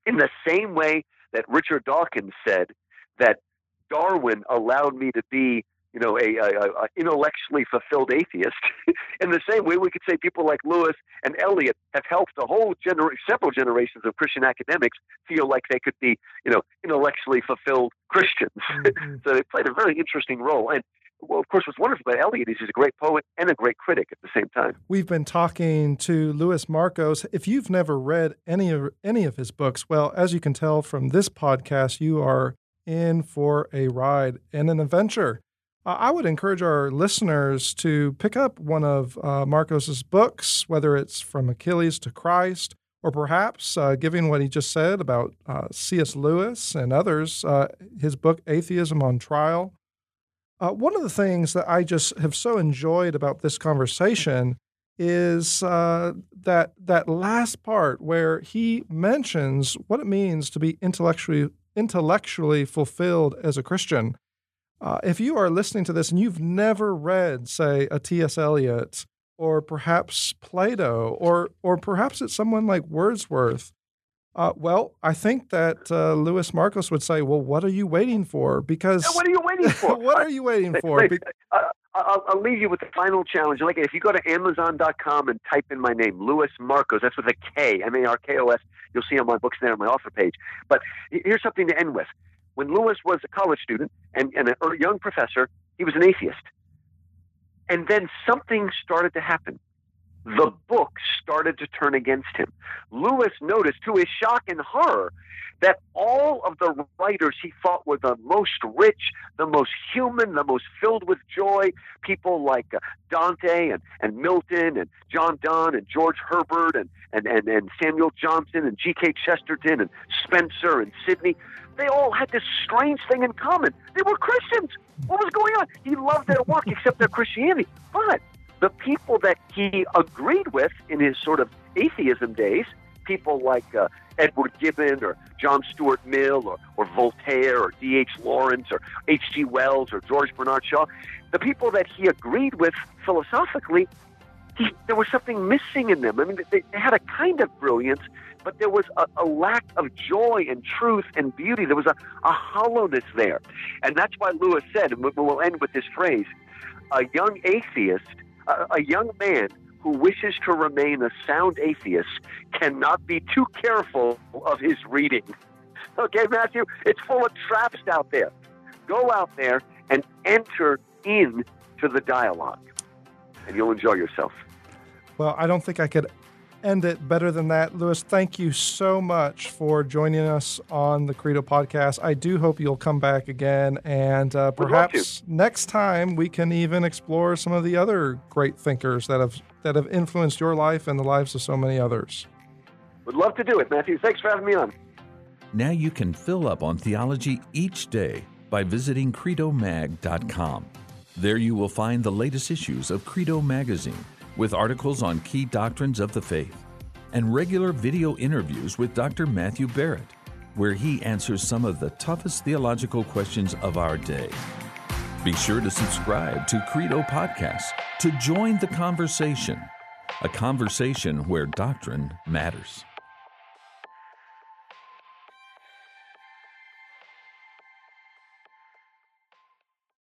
in 0.08 0.18
the 0.18 0.30
same 0.48 0.74
way 0.74 1.04
that 1.34 1.46
Richard 1.48 1.84
Dawkins 1.86 2.34
said 2.48 2.68
that 3.20 3.40
Darwin 3.90 4.44
allowed 4.50 4.96
me 4.96 5.12
to 5.12 5.22
be 5.30 5.66
you 5.98 6.06
know, 6.06 6.18
a, 6.20 6.38
a, 6.38 6.84
a 6.84 6.88
intellectually 6.96 7.66
fulfilled 7.72 8.12
atheist. 8.14 8.56
In 9.20 9.32
the 9.32 9.40
same 9.50 9.66
way, 9.66 9.78
we 9.78 9.90
could 9.90 10.04
say 10.08 10.16
people 10.16 10.46
like 10.46 10.60
Lewis 10.64 10.96
and 11.24 11.36
Eliot 11.42 11.76
have 11.96 12.04
helped 12.08 12.34
a 12.38 12.46
whole 12.46 12.76
gener- 12.86 13.16
several 13.28 13.50
generations 13.50 14.04
of 14.06 14.16
Christian 14.16 14.44
academics 14.44 14.98
feel 15.28 15.48
like 15.48 15.64
they 15.72 15.80
could 15.80 15.96
be, 16.00 16.20
you 16.46 16.52
know, 16.52 16.62
intellectually 16.84 17.42
fulfilled 17.42 17.94
Christians. 18.10 18.52
Mm-hmm. 18.78 19.16
so 19.26 19.34
they 19.34 19.42
played 19.44 19.68
a 19.68 19.74
very 19.74 19.98
interesting 19.98 20.40
role. 20.40 20.70
And 20.70 20.84
well, 21.22 21.40
of 21.40 21.48
course, 21.50 21.66
what's 21.68 21.80
wonderful 21.80 22.04
about 22.08 22.24
Eliot 22.24 22.50
is 22.50 22.58
he's 22.60 22.70
a 22.70 22.74
great 22.74 22.96
poet 22.98 23.26
and 23.38 23.50
a 23.50 23.56
great 23.56 23.78
critic 23.78 24.10
at 24.12 24.18
the 24.22 24.30
same 24.36 24.50
time. 24.50 24.76
We've 24.88 25.08
been 25.08 25.26
talking 25.26 25.98
to 25.98 26.34
Louis 26.34 26.66
Markos. 26.66 27.26
If 27.32 27.48
you've 27.48 27.70
never 27.70 28.00
read 28.00 28.36
any 28.46 28.70
of 28.70 28.92
any 29.04 29.24
of 29.26 29.36
his 29.36 29.52
books, 29.52 29.90
well, 29.90 30.14
as 30.16 30.34
you 30.34 30.40
can 30.40 30.54
tell 30.54 30.82
from 30.82 31.10
this 31.10 31.30
podcast, 31.30 32.00
you 32.00 32.22
are 32.22 32.56
in 32.86 33.24
for 33.24 33.70
a 33.74 33.88
ride 33.90 34.38
and 34.54 34.70
an 34.70 34.80
adventure. 34.80 35.42
I 35.86 36.12
would 36.12 36.26
encourage 36.26 36.62
our 36.62 36.92
listeners 36.92 37.74
to 37.76 38.12
pick 38.20 38.36
up 38.36 38.60
one 38.60 38.84
of 38.84 39.18
uh, 39.20 39.46
Markos's 39.46 40.04
books, 40.04 40.68
whether 40.68 40.98
it's 40.98 41.22
From 41.22 41.50
Achilles 41.50 41.98
to 42.00 42.12
Christ, 42.12 42.76
or 43.02 43.10
perhaps, 43.10 43.78
uh, 43.78 43.96
given 43.96 44.28
what 44.28 44.42
he 44.42 44.50
just 44.50 44.70
said 44.70 45.00
about 45.00 45.34
uh, 45.46 45.68
C.S. 45.72 46.14
Lewis 46.14 46.76
and 46.76 46.92
others, 46.92 47.46
uh, 47.46 47.70
his 48.02 48.18
book 48.18 48.42
Atheism 48.48 49.02
on 49.02 49.18
Trial. 49.18 49.77
Uh, 50.60 50.72
one 50.72 50.96
of 50.96 51.04
the 51.04 51.10
things 51.10 51.54
that 51.54 51.70
I 51.70 51.84
just 51.84 52.18
have 52.18 52.36
so 52.36 52.58
enjoyed 52.58 53.14
about 53.14 53.42
this 53.42 53.58
conversation 53.58 54.58
is 54.98 55.62
uh, 55.62 56.14
that 56.42 56.74
that 56.84 57.08
last 57.08 57.62
part 57.62 58.02
where 58.02 58.40
he 58.40 58.84
mentions 58.90 59.76
what 59.88 60.00
it 60.00 60.08
means 60.08 60.50
to 60.50 60.60
be 60.60 60.78
intellectually 60.82 61.50
intellectually 61.76 62.66
fulfilled 62.66 63.36
as 63.44 63.58
a 63.58 63.64
Christian. 63.64 64.18
Uh, 64.82 65.00
if 65.04 65.20
you 65.20 65.38
are 65.38 65.50
listening 65.50 65.84
to 65.84 65.94
this 65.94 66.10
and 66.10 66.20
you've 66.20 66.40
never 66.40 66.96
read, 66.96 67.48
say, 67.48 67.88
a 67.92 68.00
T.S. 68.00 68.38
Eliot 68.38 69.06
or 69.38 69.62
perhaps 69.62 70.34
Plato 70.42 71.16
or 71.20 71.52
or 71.62 71.78
perhaps 71.78 72.22
it's 72.22 72.34
someone 72.34 72.66
like 72.66 72.84
Wordsworth, 72.88 73.72
uh, 74.38 74.54
well, 74.56 74.94
I 75.02 75.14
think 75.14 75.50
that 75.50 75.92
uh, 75.92 76.16
Markos 76.54 76.92
would 76.92 77.04
say, 77.04 77.22
"Well, 77.22 77.42
what 77.42 77.64
are 77.64 77.70
you 77.70 77.88
waiting 77.88 78.24
for?" 78.24 78.62
Because 78.62 79.06
what 79.16 79.28
are 79.28 79.32
you 79.32 79.42
waiting 79.44 79.70
for? 79.82 79.98
what 79.98 80.20
are 80.20 80.30
you 80.30 80.44
waiting 80.44 80.76
for? 80.80 81.08
Be- 81.08 81.20
uh, 81.52 81.62
I'll, 81.96 82.24
I'll, 82.28 82.42
leave 82.42 82.62
you 82.62 82.70
with 82.70 82.80
the 82.80 82.90
final 82.94 83.24
challenge. 83.24 83.60
Like, 83.62 83.80
if 83.80 83.92
you 83.92 84.00
go 84.00 84.12
to 84.12 84.22
Amazon.com 84.30 85.30
and 85.30 85.40
type 85.52 85.66
in 85.72 85.80
my 85.80 85.94
name, 85.94 86.22
Louis 86.22 86.50
Markos, 86.60 87.02
that's 87.02 87.18
with 87.18 87.26
a 87.26 87.34
K, 87.56 87.82
M 87.84 87.96
A 87.96 88.06
R 88.06 88.18
K 88.18 88.38
O 88.38 88.48
S. 88.50 88.60
You'll 88.94 89.04
see 89.10 89.18
on 89.18 89.26
my 89.26 89.38
books 89.38 89.58
there 89.60 89.74
on 89.74 89.80
my 89.80 89.88
offer 89.88 90.12
page. 90.12 90.36
But 90.70 90.82
here's 91.12 91.42
something 91.42 91.68
to 91.68 91.78
end 91.78 91.96
with 91.96 92.08
when 92.58 92.74
Lewis 92.74 92.98
was 93.06 93.20
a 93.24 93.28
college 93.28 93.60
student 93.62 93.92
and, 94.16 94.34
and 94.36 94.50
a 94.50 94.56
young 94.80 94.98
professor, 94.98 95.48
he 95.78 95.84
was 95.84 95.96
an 95.96 96.04
atheist. 96.04 96.42
And 97.70 97.88
then 97.88 98.10
something 98.28 98.72
started 98.84 99.14
to 99.14 99.22
happen. 99.22 99.60
The 100.36 100.52
book 100.68 100.92
started 101.22 101.58
to 101.60 101.68
turn 101.68 101.96
against 101.96 102.36
him. 102.36 102.52
Lewis 102.92 103.32
noticed, 103.42 103.82
to 103.86 103.96
his 103.96 104.08
shock 104.22 104.44
and 104.50 104.60
horror, 104.60 105.14
that 105.62 105.80
all 105.94 106.42
of 106.46 106.58
the 106.60 106.86
writers 107.00 107.36
he 107.42 107.54
thought 107.64 107.88
were 107.88 107.98
the 107.98 108.16
most 108.24 108.62
rich, 108.76 109.12
the 109.38 109.46
most 109.48 109.72
human, 109.94 110.36
the 110.36 110.44
most 110.44 110.66
filled 110.82 111.08
with 111.08 111.18
joy, 111.34 111.72
people 112.02 112.44
like 112.44 112.74
uh, 112.74 112.80
Dante 113.10 113.70
and, 113.70 113.82
and 114.02 114.18
Milton 114.18 114.78
and 114.78 114.90
John 115.10 115.40
Donne 115.42 115.76
and 115.76 115.88
George 115.88 116.18
Herbert 116.18 116.76
and, 116.76 116.90
and, 117.14 117.26
and, 117.26 117.48
and 117.48 117.70
Samuel 117.82 118.12
Johnson 118.20 118.68
and 118.68 118.78
G.K. 118.78 119.14
Chesterton 119.26 119.80
and 119.80 119.90
Spenser 120.24 120.82
and 120.82 120.92
Sidney, 121.08 121.36
they 121.78 121.88
all 121.88 122.12
had 122.12 122.30
this 122.30 122.44
strange 122.64 123.00
thing 123.10 123.24
in 123.24 123.34
common. 123.34 123.74
They 123.96 124.02
were 124.06 124.18
Christians. 124.18 124.72
What 125.08 125.24
was 125.24 125.32
going 125.32 125.54
on? 125.56 125.68
He 125.84 125.96
loved 125.96 126.28
their 126.28 126.44
work 126.48 126.66
except 126.68 127.00
their 127.00 127.08
Christianity. 127.08 127.68
But 127.94 128.22
the 128.60 128.70
people 128.70 129.20
that 129.20 129.38
he 129.54 129.86
agreed 129.96 130.48
with 130.50 130.72
in 130.90 131.00
his 131.00 131.18
sort 131.18 131.40
of 131.40 131.50
atheism 131.76 132.34
days, 132.34 132.66
people 133.06 133.40
like 133.40 133.76
uh, 133.76 133.88
Edward 134.18 134.52
Gibbon 134.60 135.04
or 135.04 135.18
John 135.40 135.62
Stuart 135.72 136.06
Mill 136.06 136.48
or, 136.48 136.58
or 136.76 136.86
Voltaire 136.86 137.60
or 137.60 137.74
D.H. 137.80 138.10
Lawrence 138.24 138.68
or 138.72 138.82
H.G. 139.08 139.46
Wells 139.46 139.94
or 139.94 140.02
George 140.02 140.36
Bernard 140.36 140.66
Shaw, 140.66 140.86
the 141.32 141.40
people 141.40 141.72
that 141.72 141.88
he 141.88 142.08
agreed 142.08 142.56
with 142.56 142.74
philosophically, 143.06 143.88
he, 144.58 144.70
there 144.88 144.96
was 144.96 145.08
something 145.10 145.48
missing 145.48 145.90
in 145.90 146.02
them. 146.02 146.20
I 146.20 146.26
mean, 146.26 146.38
they, 146.52 146.64
they 146.72 146.80
had 146.80 146.94
a 146.94 147.00
kind 147.00 147.42
of 147.42 147.60
brilliance, 147.60 148.02
but 148.44 148.58
there 148.60 148.70
was 148.70 148.86
a, 148.98 149.06
a, 149.18 149.26
lack 149.26 149.66
of 149.76 149.94
joy 149.94 150.46
and 150.50 150.64
truth 150.64 151.06
and 151.16 151.36
beauty. 151.36 151.66
There 151.66 151.76
was 151.76 151.86
a, 151.86 151.96
a 152.24 152.32
hollowness 152.32 153.04
there. 153.16 153.42
And 153.84 153.96
that's 153.96 154.14
why 154.18 154.32
Lewis 154.32 154.64
said, 154.74 154.94
and 154.94 155.04
we'll 155.04 155.42
end 155.42 155.62
with 155.62 155.74
this 155.74 155.86
phrase 155.94 156.26
a 156.92 157.02
young 157.14 157.38
atheist, 157.44 158.06
a, 158.48 158.82
young 158.82 159.12
man 159.20 159.50
who 159.80 159.92
wishes 159.92 160.36
to 160.46 160.54
remain 160.54 161.02
a 161.02 161.10
sound 161.26 161.60
atheist 161.60 162.10
cannot 162.54 163.06
be 163.06 163.22
too 163.34 163.46
careful 163.62 164.20
of 164.46 164.60
his 164.60 164.78
reading. 164.88 165.24
Okay, 166.00 166.28
Matthew? 166.30 166.64
It's 166.86 167.00
full 167.08 167.26
of 167.26 167.32
traps 167.48 167.80
out 167.92 168.12
there. 168.12 168.32
Go 168.86 169.12
out 169.12 169.32
there 169.36 169.62
and 169.90 170.04
enter 170.26 170.80
into 171.06 171.44
the 171.82 172.02
dialogue, 172.02 172.60
and 173.48 173.56
you'll 173.56 173.72
enjoy 173.72 173.94
yourself. 173.94 174.32
Well, 175.18 175.34
I 175.40 175.48
don't 175.48 175.64
think 175.64 175.80
I 175.80 175.88
could 175.88 176.06
end 176.68 176.84
it 176.84 177.08
better 177.08 177.32
than 177.32 177.48
that. 177.48 177.78
Louis, 177.78 178.04
thank 178.04 178.38
you 178.38 178.52
so 178.52 179.02
much 179.02 179.52
for 179.52 179.84
joining 179.84 180.22
us 180.22 180.60
on 180.70 181.06
the 181.06 181.14
Credo 181.14 181.42
podcast. 181.42 182.00
I 182.04 182.14
do 182.14 182.38
hope 182.38 182.60
you'll 182.60 182.76
come 182.76 183.00
back 183.00 183.30
again, 183.30 183.80
and 183.86 184.36
uh, 184.36 184.52
perhaps 184.52 185.24
next 185.28 185.68
time 185.68 186.16
we 186.16 186.28
can 186.28 186.52
even 186.52 186.84
explore 186.84 187.36
some 187.36 187.54
of 187.54 187.64
the 187.64 187.78
other 187.78 188.20
great 188.30 188.60
thinkers 188.60 189.08
that 189.08 189.20
have 189.20 189.42
that 189.64 189.76
have 189.76 189.88
influenced 189.88 190.40
your 190.40 190.56
life 190.56 190.88
and 190.88 191.00
the 191.00 191.04
lives 191.04 191.34
of 191.34 191.42
so 191.42 191.56
many 191.56 191.80
others. 191.80 192.28
Would 193.06 193.16
love 193.16 193.36
to 193.36 193.44
do 193.44 193.60
it, 193.60 193.72
Matthew. 193.72 193.98
Thanks 193.98 194.20
for 194.20 194.30
having 194.30 194.46
me 194.46 194.54
on. 194.54 194.74
Now 195.54 195.72
you 195.72 195.90
can 195.90 196.14
fill 196.14 196.48
up 196.48 196.62
on 196.62 196.78
theology 196.78 197.42
each 197.54 197.88
day 197.88 198.24
by 198.50 198.64
visiting 198.64 199.12
credomag.com. 199.12 200.66
There 201.16 201.38
you 201.38 201.56
will 201.56 201.70
find 201.70 202.04
the 202.04 202.12
latest 202.12 202.52
issues 202.52 202.92
of 202.92 203.06
Credo 203.06 203.42
magazine 203.42 204.06
with 204.38 204.54
articles 204.54 205.04
on 205.04 205.20
key 205.22 205.46
doctrines 205.46 206.00
of 206.00 206.12
the 206.14 206.22
faith 206.22 206.56
and 207.14 207.34
regular 207.34 207.72
video 207.72 208.16
interviews 208.18 208.78
with 208.78 208.94
Dr. 208.94 209.26
Matthew 209.26 209.68
Barrett, 209.68 210.14
where 210.56 210.74
he 210.74 211.02
answers 211.02 211.42
some 211.42 211.66
of 211.66 211.80
the 211.80 211.90
toughest 211.92 212.44
theological 212.44 213.04
questions 213.04 213.56
of 213.62 213.78
our 213.78 213.98
day. 213.98 214.30
Be 215.24 215.34
sure 215.34 215.62
to 215.62 215.72
subscribe 215.72 216.48
to 216.48 216.66
Credo 216.70 217.02
Podcasts 217.02 217.72
to 218.00 218.12
join 218.20 218.58
the 218.60 218.68
conversation, 218.68 219.60
a 220.22 220.30
conversation 220.30 221.28
where 221.28 221.46
doctrine 221.46 222.14
matters. 222.26 222.86